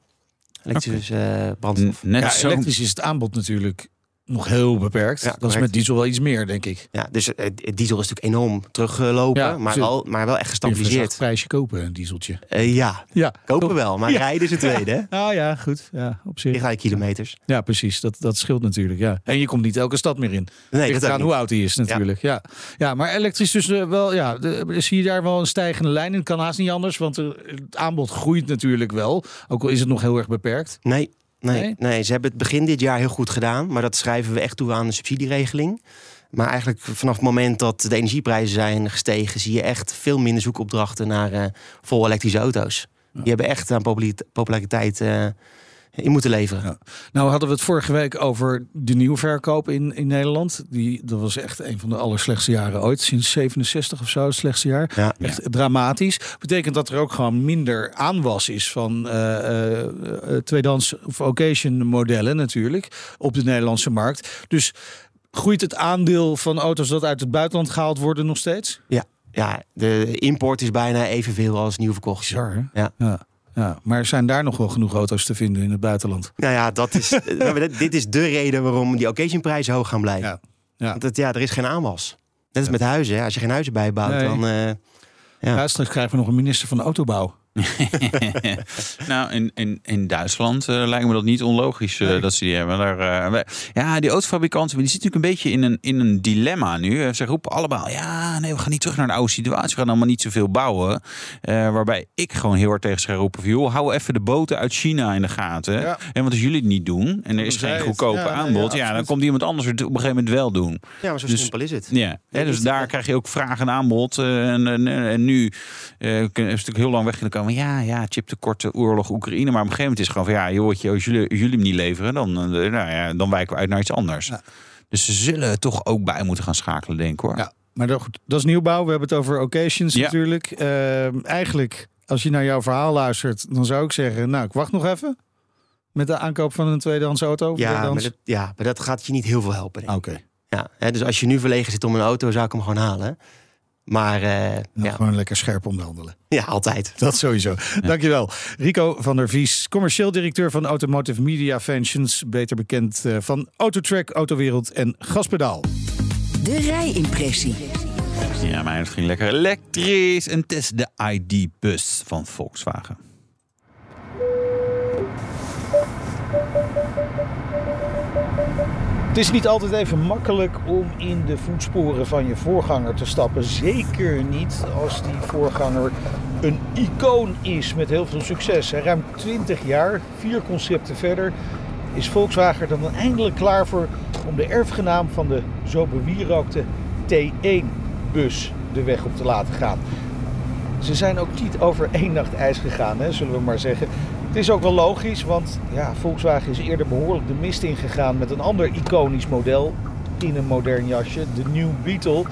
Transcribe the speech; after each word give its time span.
Elektrisch 0.65 1.11
eh, 1.11 1.51
brandstof. 1.61 2.03
Net 2.03 2.23
Ja, 2.23 2.31
zo. 2.31 2.47
elektrisch 2.49 2.81
is 2.81 2.89
het 2.89 3.01
aanbod 3.01 3.35
natuurlijk 3.35 3.89
nog 4.31 4.49
heel 4.49 4.79
beperkt. 4.79 5.23
Ja, 5.23 5.37
dat 5.39 5.51
is 5.51 5.59
met 5.59 5.73
diesel 5.73 5.95
wel 5.95 6.07
iets 6.07 6.21
meer, 6.21 6.47
denk 6.47 6.67
ik. 6.67 6.89
Ja, 6.91 7.09
dus 7.11 7.27
het 7.27 7.57
diesel 7.75 8.01
is 8.01 8.09
natuurlijk 8.09 8.25
enorm 8.25 8.63
teruggelopen, 8.71 9.43
Ja, 9.43 9.49
maar, 9.51 9.59
precies. 9.63 9.81
wel, 9.81 10.05
maar 10.09 10.27
wel 10.27 10.35
echt 10.35 10.45
een 10.45 10.51
gestabiliseerd. 10.51 11.05
zacht 11.05 11.17
prijsje 11.17 11.47
kopen, 11.47 11.85
een 11.85 11.93
dieseltje. 11.93 12.39
Eh, 12.49 12.75
ja, 12.75 13.05
Ja, 13.13 13.35
kopen 13.45 13.75
wel, 13.75 13.99
maar 13.99 14.13
rijden 14.13 14.43
is 14.43 14.51
het 14.51 14.61
tweede. 14.71 15.07
hè? 15.11 15.19
Ah 15.19 15.35
ja, 15.35 15.55
goed. 15.57 15.89
Ja, 15.93 16.21
op 16.25 16.39
zich. 16.39 16.53
Die 16.53 16.61
ga 16.61 16.69
je 16.69 16.77
kilometers. 16.77 17.37
Ja, 17.47 17.61
precies. 17.61 18.01
Dat, 18.01 18.17
dat 18.19 18.37
scheelt 18.37 18.63
natuurlijk. 18.63 18.99
Ja. 19.01 19.21
En 19.25 19.39
je 19.39 19.47
komt 19.47 19.63
niet 19.63 19.77
elke 19.77 19.97
stad 19.97 20.19
meer 20.19 20.33
in. 20.33 20.49
Nee, 20.71 20.93
dat 20.99 21.11
ook 21.11 21.21
hoe 21.21 21.35
oud 21.35 21.49
die 21.49 21.65
is 21.65 21.77
natuurlijk. 21.77 22.23
Ja. 22.23 22.43
Ja. 22.79 22.95
maar 22.95 23.15
elektrisch 23.15 23.51
dus 23.51 23.69
eh, 23.69 23.89
wel, 23.89 24.15
ja, 24.15 24.39
de, 24.39 24.65
zie 24.79 24.99
je 24.99 25.05
daar 25.05 25.23
wel 25.23 25.41
een 25.41 25.47
stijgende 25.47 25.89
lijn 25.91 26.15
in. 26.15 26.23
Kan 26.23 26.39
haast 26.39 26.59
niet 26.59 26.71
anders, 26.71 26.99
want 26.99 27.19
eh, 27.19 27.27
het 27.47 27.77
aanbod 27.77 28.11
groeit 28.11 28.47
natuurlijk 28.47 28.93
wel. 28.93 29.25
Ook 29.49 29.63
al 29.63 29.69
is 29.69 29.81
het 29.81 29.89
nog 29.89 30.01
heel 30.01 30.17
erg 30.17 30.27
beperkt. 30.29 30.79
Nee, 30.83 31.11
nee, 31.41 31.61
Nee? 31.61 31.75
nee, 31.79 32.03
ze 32.03 32.13
hebben 32.13 32.31
het 32.31 32.39
begin 32.39 32.65
dit 32.65 32.81
jaar 32.81 32.99
heel 32.99 33.09
goed 33.09 33.31
gedaan, 33.31 33.73
maar 33.73 33.83
dat 33.83 33.97
schrijven 33.97 34.33
we 34.35 34.41
echt 34.41 34.57
toe 34.57 34.73
aan 34.73 34.87
de 34.87 34.93
subsidieregeling. 34.93 35.83
Maar 36.31 36.49
eigenlijk 36.49 36.81
vanaf 36.81 37.15
het 37.15 37.25
moment 37.25 37.59
dat 37.59 37.81
de 37.81 37.97
energieprijzen 37.97 38.55
zijn 38.55 38.91
gestegen, 38.91 39.41
zie 39.41 39.53
je 39.53 39.63
echt 39.63 39.93
veel 39.93 40.19
minder 40.19 40.43
zoekopdrachten 40.43 41.09
naar 41.09 41.33
eh 41.33 41.45
vol 41.83 42.07
elektrische 42.07 42.39
auto's. 42.39 42.87
Die 43.13 43.29
hebben 43.29 43.47
echt 43.47 43.71
aan 43.71 43.83
populariteit 44.33 45.01
eh, 45.01 45.27
in 45.95 46.11
moeten 46.11 46.31
leveren. 46.31 46.63
Ja. 46.63 46.79
Nou 47.13 47.31
hadden 47.31 47.49
we 47.49 47.55
het 47.55 47.65
vorige 47.65 47.93
week 47.93 48.23
over 48.23 48.67
de 48.73 48.95
nieuwverkoop 48.95 49.69
in, 49.69 49.95
in 49.97 50.07
Nederland. 50.07 50.65
Die, 50.71 51.01
dat 51.05 51.21
was 51.21 51.37
echt 51.37 51.59
een 51.59 51.79
van 51.79 51.89
de 51.89 51.97
allerslechtste 51.97 52.51
jaren 52.51 52.83
ooit. 52.83 53.01
Sinds 53.01 53.31
67 53.31 54.01
of 54.01 54.09
zo, 54.09 54.25
het 54.27 54.35
slechtste 54.35 54.69
jaar. 54.69 54.91
Ja. 54.97 55.15
Echt 55.19 55.53
dramatisch. 55.53 56.21
Betekent 56.39 56.75
dat 56.75 56.89
er 56.89 56.99
ook 56.99 57.13
gewoon 57.13 57.45
minder 57.45 57.93
aanwas 57.95 58.49
is 58.49 58.73
van 58.73 59.07
uh, 59.07 59.13
uh, 59.13 60.37
tweedehands 60.37 60.99
of 61.05 61.21
occasion 61.21 61.87
modellen 61.87 62.37
natuurlijk 62.37 63.15
op 63.19 63.35
de 63.35 63.45
Nederlandse 63.45 63.91
markt. 63.91 64.45
Dus 64.49 64.73
groeit 65.31 65.61
het 65.61 65.75
aandeel 65.75 66.37
van 66.37 66.59
auto's 66.59 66.89
dat 66.89 67.05
uit 67.05 67.21
het 67.21 67.31
buitenland 67.31 67.71
gehaald 67.71 67.99
worden 67.99 68.27
nog 68.27 68.37
steeds? 68.37 68.81
Ja, 68.89 69.05
ja 69.31 69.63
de 69.73 70.15
import 70.19 70.63
is 70.63 70.71
bijna 70.71 71.07
evenveel 71.07 71.57
als 71.59 71.77
nieuw 71.79 71.93
verkocht. 71.93 72.21
Bizar, 72.21 72.71
Ja. 72.75 72.93
ja. 72.99 73.29
Ja, 73.55 73.79
maar 73.83 74.07
zijn 74.07 74.27
daar 74.27 74.43
nog 74.45 74.57
wel 74.57 74.69
genoeg 74.69 74.95
auto's 74.95 75.25
te 75.25 75.35
vinden 75.35 75.63
in 75.63 75.71
het 75.71 75.81
buitenland? 75.81 76.33
Nou 76.37 76.53
ja, 76.53 76.71
dat 76.71 76.95
is, 76.95 77.09
dit 77.79 77.95
is 77.95 78.07
de 78.07 78.21
reden 78.27 78.63
waarom 78.63 78.97
die 78.97 79.09
occasionprijzen 79.09 79.75
hoog 79.75 79.89
gaan 79.89 80.01
blijven. 80.01 80.29
Ja. 80.29 80.41
Ja. 80.77 80.91
Want 80.91 81.03
het, 81.03 81.17
ja, 81.17 81.29
er 81.33 81.41
is 81.41 81.51
geen 81.51 81.67
aanwas. 81.67 82.17
Net 82.53 82.63
als 82.63 82.71
met 82.73 82.81
huizen. 82.81 83.17
Hè. 83.17 83.25
Als 83.25 83.35
je 83.35 83.41
geen 83.41 83.51
huizen 83.51 83.73
bijbouwt, 83.73 84.11
Nee. 84.11 84.25
dan... 84.25 84.45
eh, 84.47 84.67
Ja. 84.67 84.77
ja. 85.41 85.69
straks 85.69 85.91
krijgen 85.91 86.13
we 86.13 86.19
nog 86.19 86.27
een 86.29 86.35
minister 86.35 86.69
van 86.69 86.77
de 86.77 86.83
autobouw. 86.83 87.35
nou, 89.09 89.33
in, 89.33 89.51
in, 89.55 89.79
in 89.83 90.07
Duitsland 90.07 90.69
eh, 90.69 90.87
lijkt 90.87 91.07
me 91.07 91.13
dat 91.13 91.25
niet 91.25 91.43
onlogisch 91.43 92.01
eh, 92.01 92.21
dat 92.23 92.33
ze 92.35 92.45
die 92.45 92.55
hebben. 92.55 92.79
Daar, 92.79 93.25
eh, 93.25 93.31
wij- 93.31 93.47
ja, 93.73 94.01
die 94.01 94.11
autofabrikanten 94.11 94.79
die 94.79 94.87
zitten 94.89 95.11
natuurlijk 95.11 95.45
een 95.45 95.51
beetje 95.51 95.67
in 95.69 95.73
een, 95.73 96.01
in 96.01 96.07
een 96.07 96.23
dilemma 96.23 96.77
nu. 96.77 97.15
Ze 97.15 97.25
roepen 97.25 97.51
allemaal, 97.51 97.89
ja, 97.89 98.39
nee, 98.39 98.53
we 98.55 98.59
gaan 98.59 98.71
niet 98.71 98.81
terug 98.81 98.97
naar 98.97 99.07
de 99.07 99.13
oude 99.13 99.31
situatie. 99.33 99.69
We 99.69 99.75
gaan 99.81 99.89
allemaal 99.89 100.07
niet 100.07 100.23
zoveel 100.23 100.51
bouwen. 100.51 101.01
Waarbij 101.43 102.07
ik 102.15 102.33
gewoon 102.33 102.57
heel 102.57 102.69
hard 102.69 102.83
tegen 102.83 103.01
ze 103.01 103.07
ga 103.07 103.15
roepen 103.15 103.41
van, 103.43 103.51
joh, 103.51 103.73
hou 103.73 103.95
even 103.95 104.15
de 104.15 104.21
boten 104.21 104.59
uit 104.59 104.73
China 104.73 105.13
in 105.15 105.23
de 105.23 105.29
gaten. 105.29 105.81
Ja. 105.81 105.99
En 106.13 106.23
want 106.23 106.31
als 106.35 106.41
jullie 106.43 106.57
het 106.57 106.67
niet 106.69 106.87
doen 106.87 107.21
en 107.23 107.39
er 107.39 107.45
is 107.47 107.57
geen 107.57 107.81
goedkope 107.81 108.19
Ja, 108.19 108.25
nee, 108.25 108.33
ja, 108.35 108.39
aanbod, 108.41 108.73
ja, 108.73 108.93
dan 108.93 109.05
komt 109.05 109.23
iemand 109.23 109.43
anders 109.43 109.67
het 109.69 109.81
op 109.83 109.89
een 109.89 109.95
gegeven 110.01 110.17
moment 110.17 110.35
wel 110.35 110.51
doen. 110.53 110.81
ja, 111.03 111.11
maar 111.11 111.21
zo 111.21 111.27
Dus- 111.27 111.41
simpel 111.41 111.61
is 111.61 111.71
het. 111.71 111.89
Ja, 111.91 112.19
dus 112.31 112.61
daar 112.61 112.87
krijg 112.87 113.07
je 113.07 113.15
ook 113.15 113.29
vraag 113.29 113.61
en 113.61 113.71
aanbod. 113.71 114.19
En, 114.19 114.67
en, 114.67 114.87
en 114.89 115.25
nu 115.25 115.45
is 115.47 115.53
het 115.99 116.35
natuurlijk 116.37 116.77
heel 116.77 116.91
lang 116.91 117.05
weg 117.05 117.13
kunnen 117.19 117.31
komen. 117.41 117.55
Ja, 117.55 117.81
ja, 117.81 118.07
chiptekort, 118.09 118.65
eh, 118.65 118.71
oorlog, 118.73 119.11
Oekraïne. 119.11 119.51
Maar 119.51 119.63
op 119.63 119.71
een 119.71 119.75
gegeven 119.75 119.83
moment 119.83 119.99
is 120.01 120.07
het 120.07 120.17
gewoon 120.17 120.35
van 120.35 120.43
ja, 120.43 120.53
joh, 120.53 120.93
als 120.93 121.05
jullie, 121.05 121.29
als 121.31 121.39
jullie 121.39 121.55
hem 121.55 121.63
niet 121.63 121.75
leveren, 121.75 122.15
dan, 122.15 122.29
eh, 122.37 122.45
nou 122.71 122.91
ja, 122.91 123.15
dan 123.15 123.31
wijken 123.31 123.55
we 123.55 123.61
uit 123.61 123.69
naar 123.69 123.81
iets 123.81 123.93
anders. 123.93 124.27
Ja. 124.27 124.41
Dus 124.89 125.05
ze 125.05 125.13
zullen 125.13 125.51
er 125.51 125.59
toch 125.59 125.85
ook 125.85 126.05
bij 126.05 126.23
moeten 126.23 126.45
gaan 126.45 126.55
schakelen, 126.55 126.97
denk 126.97 127.13
ik 127.13 127.21
hoor. 127.21 127.37
Ja, 127.37 127.53
maar 127.73 127.87
dat, 127.87 128.03
goed, 128.03 128.19
dat 128.27 128.39
is 128.39 128.45
nieuwbouw. 128.45 128.85
We 128.85 128.91
hebben 128.91 129.09
het 129.09 129.19
over 129.19 129.41
occasions 129.41 129.95
Ja. 129.95 130.03
natuurlijk. 130.03 130.47
Ehm, 130.51 131.19
eigenlijk, 131.23 131.89
als 132.07 132.23
je 132.23 132.31
naar 132.31 132.45
jouw 132.45 132.63
verhaal 132.63 132.93
luistert, 132.93 133.55
dan 133.55 133.65
zou 133.65 133.85
ik 133.85 133.93
zeggen, 133.93 134.31
nou, 134.31 134.45
ik 134.45 134.53
wacht 134.53 134.73
nog 134.73 134.87
even 134.87 135.19
met 135.93 136.07
de 136.07 136.19
aankoop 136.19 136.55
van 136.55 136.67
een 136.67 136.79
tweedehands 136.79 137.23
auto. 137.23 137.53
Ja, 137.57 137.93
maar 137.93 138.03
dat, 138.03 138.17
ja, 138.25 138.53
maar 138.57 138.67
dat 138.67 138.81
gaat 138.81 139.07
je 139.07 139.13
niet 139.13 139.25
heel 139.25 139.43
veel 139.43 139.55
helpen. 139.55 139.89
Oké, 139.95 140.21
Ja, 140.49 140.69
hè, 140.79 140.91
dus 140.91 141.05
als 141.05 141.21
je 141.21 141.27
nu 141.27 141.39
verlegen 141.39 141.73
zit 141.73 141.85
om 141.85 141.95
een 141.95 142.01
auto, 142.01 142.31
zou 142.31 142.45
ik 142.45 142.53
hem 142.53 142.61
gewoon 142.61 142.77
halen. 142.77 143.19
Maar 143.85 144.23
eh, 144.23 144.63
ja, 144.75 144.91
gewoon 144.93 145.15
lekker 145.15 145.37
scherp 145.37 145.67
onderhandelen. 145.67 146.17
ja, 146.29 146.43
altijd. 146.45 146.93
Dat 146.99 147.17
sowieso. 147.17 147.55
Dankjewel. 147.81 148.31
Rico 148.59 148.97
van 148.99 149.17
der 149.17 149.29
Vies, 149.29 149.69
commercieel 149.69 150.11
directeur 150.11 150.51
van 150.51 150.67
Automotive 150.67 151.23
Media 151.23 151.61
Ventures. 151.61 152.23
Beter 152.27 152.57
bekend 152.57 153.05
eh, 153.05 153.17
van 153.21 153.49
Autotrack, 153.57 154.11
Autowereld 154.11 154.73
en 154.73 154.95
Gaspedaal. 154.99 155.65
De 156.43 156.59
rijimpressie. 156.59 157.55
Ja, 158.43 158.63
maar 158.63 158.79
het 158.79 158.89
ging 158.89 159.07
lekker 159.07 159.29
elektrisch. 159.29 160.29
En 160.29 160.41
het 160.41 160.53
is 160.53 160.69
de 160.69 160.89
ID-bus 161.13 162.03
van 162.07 162.27
Volkswagen. 162.27 163.10
Het 169.11 169.19
is 169.19 169.31
niet 169.31 169.47
altijd 169.47 169.73
even 169.73 170.01
makkelijk 170.01 170.57
om 170.67 170.87
in 170.97 171.23
de 171.27 171.37
voetsporen 171.39 172.07
van 172.07 172.27
je 172.27 172.37
voorganger 172.37 172.95
te 172.95 173.05
stappen. 173.05 173.45
Zeker 173.45 174.23
niet 174.25 174.65
als 174.83 175.03
die 175.03 175.15
voorganger 175.21 175.91
een 176.41 176.59
icoon 176.75 177.35
is 177.43 177.75
met 177.75 177.89
heel 177.89 178.07
veel 178.07 178.21
succes. 178.21 178.73
Ruim 178.73 179.05
20 179.17 179.67
jaar, 179.67 180.01
vier 180.19 180.43
concepten 180.43 180.97
verder, 180.97 181.33
is 181.95 182.09
Volkswagen 182.09 182.69
dan 182.69 182.95
eindelijk 182.95 183.35
klaar 183.35 183.67
voor 183.67 183.89
om 184.29 184.37
de 184.37 184.47
erfgenaam 184.47 185.09
van 185.09 185.29
de 185.29 185.43
zo 185.69 185.87
bewierookte 185.87 186.65
T1-bus 187.07 188.53
de 188.73 188.83
weg 188.83 189.05
op 189.05 189.17
te 189.17 189.25
laten 189.25 189.55
gaan. 189.55 189.79
Ze 190.79 190.95
zijn 190.95 191.19
ook 191.19 191.41
niet 191.41 191.61
over 191.61 191.89
één 191.91 192.13
nacht 192.13 192.35
ijs 192.35 192.59
gegaan, 192.59 193.01
hè, 193.01 193.13
zullen 193.13 193.33
we 193.33 193.41
maar 193.41 193.59
zeggen. 193.59 193.89
Het 194.31 194.39
is 194.39 194.51
ook 194.51 194.63
wel 194.63 194.73
logisch, 194.73 195.25
want 195.25 195.61
ja, 195.73 195.95
Volkswagen 195.95 196.51
is 196.51 196.59
eerder 196.59 196.87
behoorlijk 196.87 197.27
de 197.27 197.35
mist 197.41 197.63
ingegaan 197.63 198.19
met 198.19 198.31
een 198.31 198.41
ander 198.41 198.67
iconisch 198.67 199.29
model 199.29 199.75
in 200.19 200.37
een 200.37 200.47
modern 200.47 200.87
jasje, 200.87 201.25
de 201.35 201.43
New 201.53 201.69
Beetle. 201.83 202.25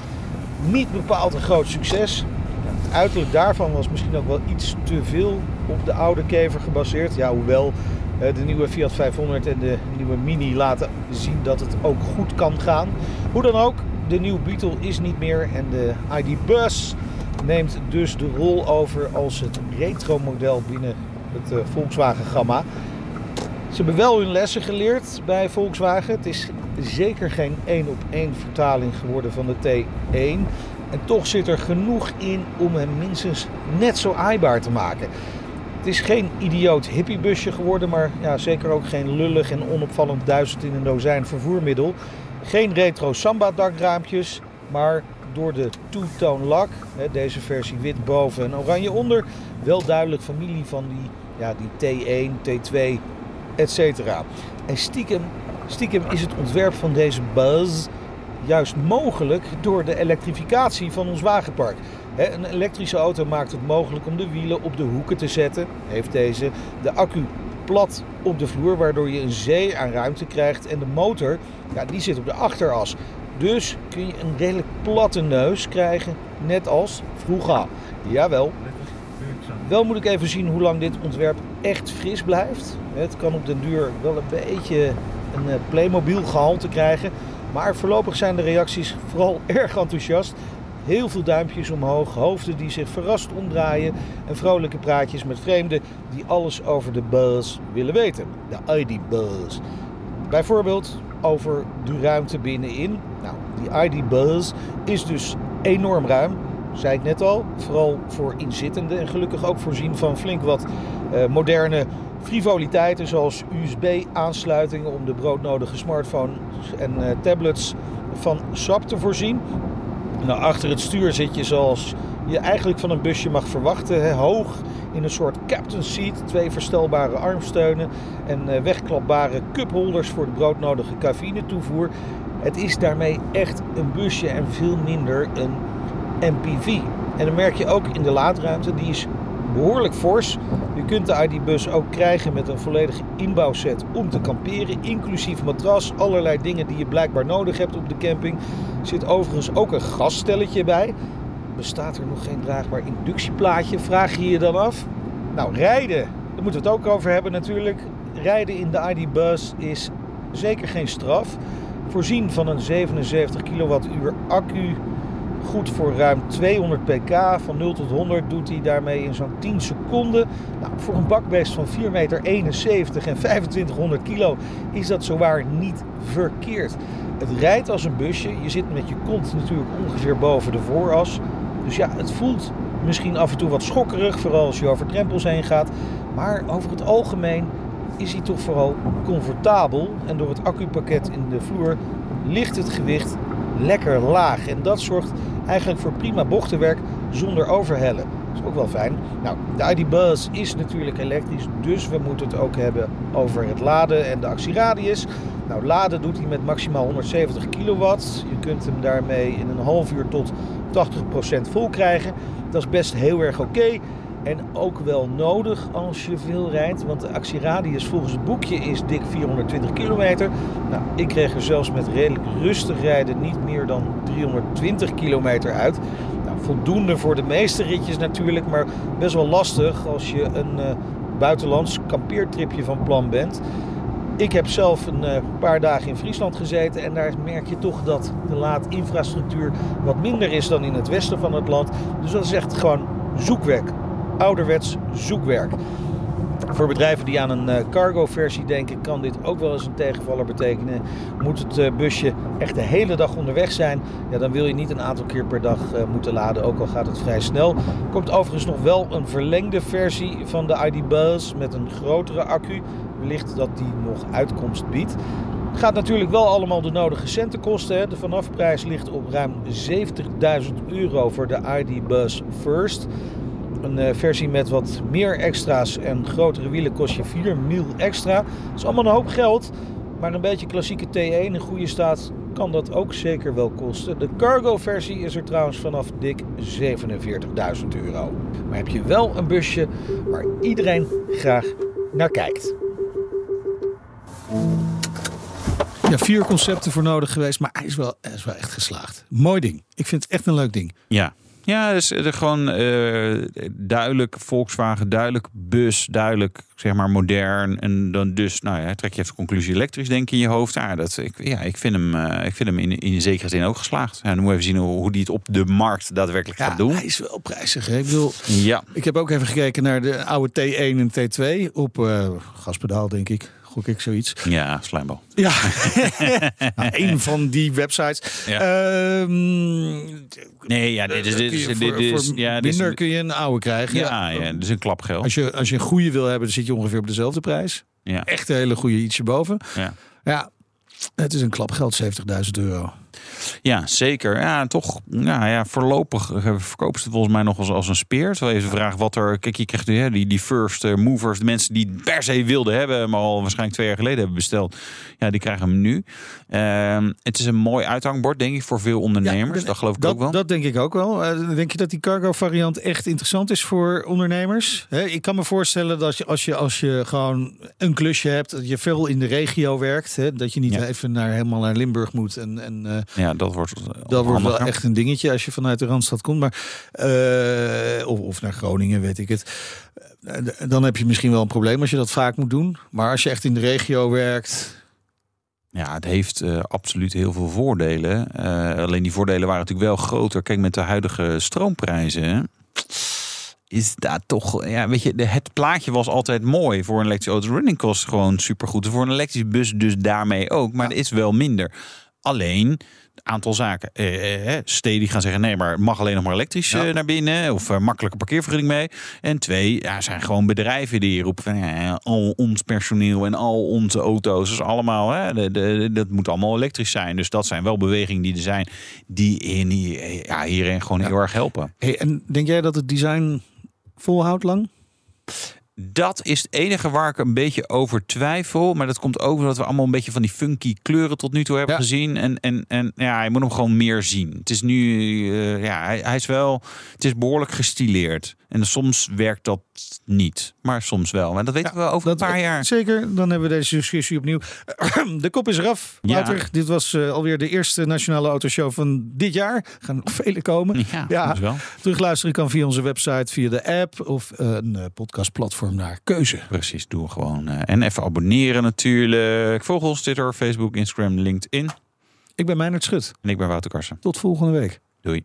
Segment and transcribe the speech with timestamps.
[0.70, 2.24] Niet bepaald een groot succes.
[2.64, 7.14] Het uiterlijk daarvan was misschien ook wel iets te veel op de oude kever gebaseerd.
[7.14, 7.72] Ja, hoewel
[8.18, 12.34] eh, de nieuwe Fiat 500 en de nieuwe Mini laten zien dat het ook goed
[12.34, 12.88] kan gaan.
[13.32, 13.74] Hoe dan ook,
[14.08, 16.94] de New Beetle is niet meer en de ID Bus
[17.44, 20.94] neemt dus de rol over als het retro-model binnen
[21.50, 22.62] eh, Volkswagen-gamma.
[23.70, 26.14] Ze hebben wel hun lessen geleerd bij Volkswagen.
[26.14, 30.46] Het is zeker geen één op één vertaling geworden van de T1.
[30.90, 33.46] En toch zit er genoeg in om hem minstens
[33.78, 35.08] net zo aaibaar te maken.
[35.78, 40.64] Het is geen idioot hippiebusje geworden, maar ja, zeker ook geen lullig en onopvallend duizend
[40.64, 41.94] in een dozijn vervoermiddel.
[42.42, 46.68] Geen retro samba dakraampjes, maar door de two-tone lak,
[47.12, 49.24] deze versie wit boven en oranje onder,
[49.62, 53.00] wel duidelijk familie van die, ja, die T1, T2,
[53.56, 54.00] etc.
[54.66, 55.22] En stiekem,
[55.66, 57.86] stiekem is het ontwerp van deze Buzz
[58.44, 61.76] juist mogelijk door de elektrificatie van ons wagenpark.
[62.16, 65.66] Een elektrische auto maakt het mogelijk om de wielen op de hoeken te zetten.
[65.88, 66.50] Heeft deze
[66.82, 67.24] de accu
[67.64, 70.66] plat op de vloer, waardoor je een zee aan ruimte krijgt.
[70.66, 71.38] En de motor,
[71.74, 72.96] ja, die zit op de achteras.
[73.38, 76.16] Dus kun je een redelijk platte neus krijgen,
[76.46, 77.66] net als vroeger.
[78.08, 78.52] Jawel.
[79.68, 82.78] Wel moet ik even zien hoe lang dit ontwerp echt fris blijft.
[82.94, 84.92] Het kan op den duur wel een beetje
[85.34, 87.10] een eh, Playmobil gehalte krijgen.
[87.52, 90.34] Maar voorlopig zijn de reacties vooral erg enthousiast.
[90.84, 93.94] Heel veel duimpjes omhoog, hoofden die zich verrast omdraaien
[94.26, 95.80] en vrolijke praatjes met vreemden
[96.14, 98.24] die alles over de buzz willen weten.
[98.48, 99.58] De ID Buzz.
[100.28, 102.98] Bijvoorbeeld over de ruimte binnenin.
[103.22, 104.52] Nou, die ID Buzz
[104.84, 106.36] is dus enorm ruim,
[106.72, 107.44] zei ik net al.
[107.56, 110.66] Vooral voor inzittenden en gelukkig ook voorzien van flink wat
[111.12, 111.84] eh, moderne
[112.22, 116.36] frivoliteiten zoals USB-aansluitingen om de broodnodige smartphones
[116.78, 117.74] en eh, tablets
[118.12, 119.40] van sap te voorzien.
[120.26, 121.94] Nou, achter het stuur zit je zoals
[122.26, 124.02] je eigenlijk van een busje mag verwachten.
[124.02, 124.46] Hè, hoog
[124.92, 126.22] in een soort captain seat.
[126.24, 127.88] Twee verstelbare armsteunen
[128.26, 131.90] en eh, wegklapbare cupholders voor de broodnodige cafeïne toevoer.
[132.40, 135.50] Het is daarmee echt een busje en veel minder een
[136.20, 136.78] MPV.
[137.16, 139.06] En dan merk je ook in de laadruimte, die is
[139.54, 140.38] behoorlijk fors.
[140.74, 144.82] Je kunt de ID-bus ook krijgen met een volledige inbouwset om te kamperen.
[144.82, 148.36] Inclusief matras, allerlei dingen die je blijkbaar nodig hebt op de camping.
[148.80, 150.94] Er zit overigens ook een gasstelletje bij.
[151.56, 153.78] Bestaat er nog geen draagbaar inductieplaatje?
[153.78, 154.86] Vraag je je dan af?
[155.34, 157.80] Nou, rijden, daar moeten we het ook over hebben natuurlijk.
[158.22, 159.90] Rijden in de ID-bus is
[160.32, 161.36] zeker geen straf.
[161.88, 163.72] Voorzien van een 77 kWh
[164.28, 164.76] accu
[165.48, 167.40] goed voor ruim 200 pk.
[167.44, 170.28] Van 0 tot 100 doet hij daarmee in zo'n 10 seconden.
[170.60, 174.36] Nou, voor een bakbeest van 4,71 meter en 2500 kilo
[174.72, 176.76] is dat zowaar niet verkeerd.
[177.18, 178.42] Het rijdt als een busje.
[178.42, 181.20] Je zit met je kont natuurlijk ongeveer boven de vooras.
[181.64, 182.52] Dus ja, het voelt
[182.84, 185.70] misschien af en toe wat schokkerig, vooral als je over drempels heen gaat.
[186.14, 187.44] Maar over het algemeen
[187.96, 189.94] is hij toch vooral comfortabel.
[190.06, 191.76] En door het accupakket in de vloer
[192.26, 193.16] ligt het gewicht
[193.60, 194.48] lekker laag.
[194.48, 195.12] En dat zorgt
[195.46, 196.78] eigenlijk voor prima bochtenwerk
[197.10, 198.04] zonder overhellen.
[198.32, 198.96] Dat is ook wel fijn.
[199.22, 203.60] Nou, de ID Buzz is natuurlijk elektrisch, dus we moeten het ook hebben over het
[203.60, 205.06] laden en de actieradius.
[205.48, 208.24] Nou, laden doet hij met maximaal 170 kilowatt.
[208.28, 210.32] Je kunt hem daarmee in een half uur tot
[210.72, 212.12] 80% vol krijgen.
[212.50, 213.78] Dat is best heel erg oké.
[214.28, 216.84] En ook wel nodig als je veel rijdt.
[216.84, 220.30] Want de actieradius volgens het boekje is dik 420 kilometer.
[220.70, 225.78] Nou, ik kreeg er zelfs met redelijk rustig rijden niet meer dan 320 kilometer uit.
[226.24, 228.46] Nou, voldoende voor de meeste ritjes natuurlijk.
[228.46, 228.66] Maar
[228.98, 230.64] best wel lastig als je een uh,
[231.18, 233.40] buitenlands kampeertripje van plan bent.
[234.16, 237.82] Ik heb zelf een uh, paar dagen in Friesland gezeten en daar merk je toch
[237.84, 239.52] dat de laadinfrastructuur
[239.84, 241.70] wat minder is dan in het westen van het land.
[242.00, 242.80] Dus dat is echt gewoon
[243.16, 243.72] zoekwerk
[244.18, 245.52] ouderwets zoekwerk.
[246.48, 250.82] Voor bedrijven die aan een cargo-versie denken, kan dit ook wel eens een tegenvaller betekenen.
[251.22, 254.82] Moet het busje echt de hele dag onderweg zijn, ja, dan wil je niet een
[254.82, 255.58] aantal keer per dag
[255.92, 257.54] moeten laden, ook al gaat het vrij snel.
[257.90, 262.62] Komt overigens nog wel een verlengde versie van de ID Buzz met een grotere accu.
[263.00, 264.96] Wellicht dat die nog uitkomst biedt.
[265.50, 267.90] Het gaat natuurlijk wel allemaal de nodige centen kosten.
[267.90, 272.86] De vanafprijs ligt op ruim 70.000 euro voor de ID Buzz First.
[273.62, 278.14] Een uh, versie met wat meer extra's en grotere wielen kost je 4 mil extra.
[278.14, 279.50] Dat is allemaal een hoop geld.
[280.00, 283.98] Maar een beetje klassieke T1 in goede staat kan dat ook zeker wel kosten.
[283.98, 288.12] De cargo versie is er trouwens vanaf dik 47.000 euro.
[288.48, 289.68] Maar heb je wel een busje
[290.06, 291.44] waar iedereen graag
[291.92, 292.54] naar kijkt.
[295.90, 299.04] Ja, vier concepten voor nodig geweest, maar hij is wel, hij is wel echt geslaagd.
[299.08, 299.62] Mooi ding.
[299.74, 300.74] Ik vind het echt een leuk ding.
[300.88, 301.12] Ja,
[301.48, 307.58] ja, dus er gewoon uh, duidelijk Volkswagen, duidelijk bus, duidelijk zeg maar modern.
[307.60, 310.54] En dan dus, nou ja, trek je even de conclusie elektrisch denk in je hoofd.
[310.54, 313.42] Ja, dat, ik, ja, ik vind hem, uh, ik vind hem in, in zekere zin
[313.42, 314.00] ook geslaagd.
[314.02, 316.48] Ja, dan moet je even zien hoe, hoe die het op de markt daadwerkelijk ja,
[316.48, 316.72] gaat doen.
[316.72, 317.66] hij is wel prijzig.
[317.66, 317.78] Hè?
[317.78, 318.62] Ik, bedoel, ja.
[318.72, 323.08] ik heb ook even gekeken naar de oude T1 en T2 op uh, gaspedaal, denk
[323.08, 324.12] ik gok ik zoiets.
[324.24, 325.02] Ja, slijmbal.
[325.14, 325.32] Ja,
[326.56, 328.02] nou, een van die websites.
[328.26, 329.00] Ja.
[329.00, 330.08] Um,
[330.46, 332.98] nee, ja, dit is, dit is, dit is, voor ja, dit is- minder kun je
[332.98, 333.78] een oude krijgen.
[333.78, 335.04] Ja, ja, is een klapgeld.
[335.04, 337.64] Als je, als je een goede wil hebben, dan zit je ongeveer op dezelfde prijs.
[337.82, 338.04] Ja.
[338.04, 339.38] Echt een hele goede ietsje boven.
[339.54, 339.74] Ja.
[340.04, 340.30] Ja,
[340.94, 342.72] het is een klapgeld, 70.000 euro.
[343.42, 344.20] Ja, zeker.
[344.20, 344.80] Ja, toch.
[344.84, 348.12] Nou ja, voorlopig eh, verkopen ze het volgens mij nog als, als een speer.
[348.14, 349.18] Terwijl even de vraag wat er.
[349.18, 352.02] Kijk, je krijgt nu hè, die, die first eh, movers, de mensen die het per
[352.02, 354.56] se wilden hebben, maar al waarschijnlijk twee jaar geleden hebben besteld.
[354.98, 355.84] Ja, die krijgen hem nu.
[356.28, 359.44] Ehm, het is een mooi uithangbord, denk ik, voor veel ondernemers.
[359.44, 360.10] dat geloof ik dat, ook wel.
[360.10, 361.04] Dat denk ik ook wel.
[361.04, 364.66] Eh, denk je dat die cargo variant echt interessant is voor ondernemers?
[364.70, 368.48] Ik kan me voorstellen dat je als, je als je gewoon een klusje hebt, dat
[368.48, 370.64] je veel in de regio werkt, dat je niet Ja.
[370.66, 372.16] even naar, helemaal naar Limburg moet.
[372.16, 373.52] En, en eh, ja, dat wordt.
[373.52, 376.18] eh, dat wordt wel echt een dingetje als je vanuit de Randstad komt.
[376.20, 376.34] Maar,
[376.72, 379.30] eh, of, of naar Groningen, weet ik het.
[380.02, 382.56] Eh, Dan heb je misschien wel een probleem als je dat vaak moet doen.
[382.70, 384.56] Maar als je echt in de regio werkt,
[385.50, 388.06] Ja, het heeft absoluut heel veel voordelen.
[388.56, 390.22] Alleen die voordelen waren natuurlijk wel groter.
[390.22, 392.28] Kijk, met de huidige stroomprijzen.
[393.48, 397.10] Is dat toch, ja, weet je, de, het plaatje was altijd mooi voor een elektrische
[397.20, 397.34] auto.
[397.34, 398.66] Running kost gewoon supergoed.
[398.66, 400.52] Voor een elektrische bus dus daarmee ook.
[400.52, 401.52] Maar het is wel minder.
[402.00, 402.60] Alleen, een
[403.02, 403.70] aantal zaken.
[403.72, 406.66] Eh, eh, steden die gaan zeggen, nee, maar mag alleen nog maar elektrisch Ja.
[406.66, 407.34] eh, naar binnen.
[407.34, 408.68] Of eh, makkelijke parkeervergunning mee.
[409.00, 413.14] En twee, ja, er zijn gewoon bedrijven die roepen van, ja, al ons personeel en
[413.14, 414.28] al onze auto's.
[414.28, 416.96] Dus allemaal, hè, de, de, dat moet allemaal elektrisch zijn.
[416.96, 418.48] Dus dat zijn wel bewegingen die er zijn.
[418.86, 419.50] Die in,
[420.02, 421.54] ja, hierin gewoon heel erg helpen.
[421.58, 423.22] hey, en denk jij dat het design
[423.76, 424.48] volhoudt lang?
[425.60, 428.54] Dat is het enige waar ik een beetje over twijfel.
[428.54, 431.24] Maar dat komt ook omdat we allemaal een beetje van die funky kleuren tot nu
[431.24, 431.96] toe hebben gezien.
[431.96, 434.14] En, en, en ja, je moet hem gewoon meer zien.
[434.18, 436.42] Het is nu, uh, ja, hij, hij, is wel,
[436.72, 438.16] het is behoorlijk gestileerd.
[438.28, 439.40] En soms werkt dat
[439.84, 441.18] niet, maar soms wel.
[441.18, 442.44] En dat weten ja, we over een paar jaar.
[442.44, 444.18] Zeker, dan hebben we deze discussie opnieuw.
[445.00, 446.16] De kop is eraf, Wouter.
[446.16, 446.24] Ja.
[446.30, 449.34] Dit was uh, alweer de eerste Nationale Autoshow van dit jaar.
[449.34, 450.64] Er gaan nog vele komen.
[450.70, 451.16] Ja, ja.
[451.20, 451.36] wel.
[451.60, 456.20] Terugluisteren kan via onze website, via de app of een uh, podcastplatform naar keuze.
[456.28, 457.28] Precies, doe gewoon.
[457.28, 459.44] Uh, en even abonneren natuurlijk.
[459.44, 461.50] Volg ons Twitter, Facebook, Instagram, LinkedIn.
[462.14, 462.92] Ik ben Meijnerd Schut.
[463.00, 463.78] En ik ben Wouter Karsen.
[463.80, 464.60] Tot volgende week.
[464.80, 465.04] Doei.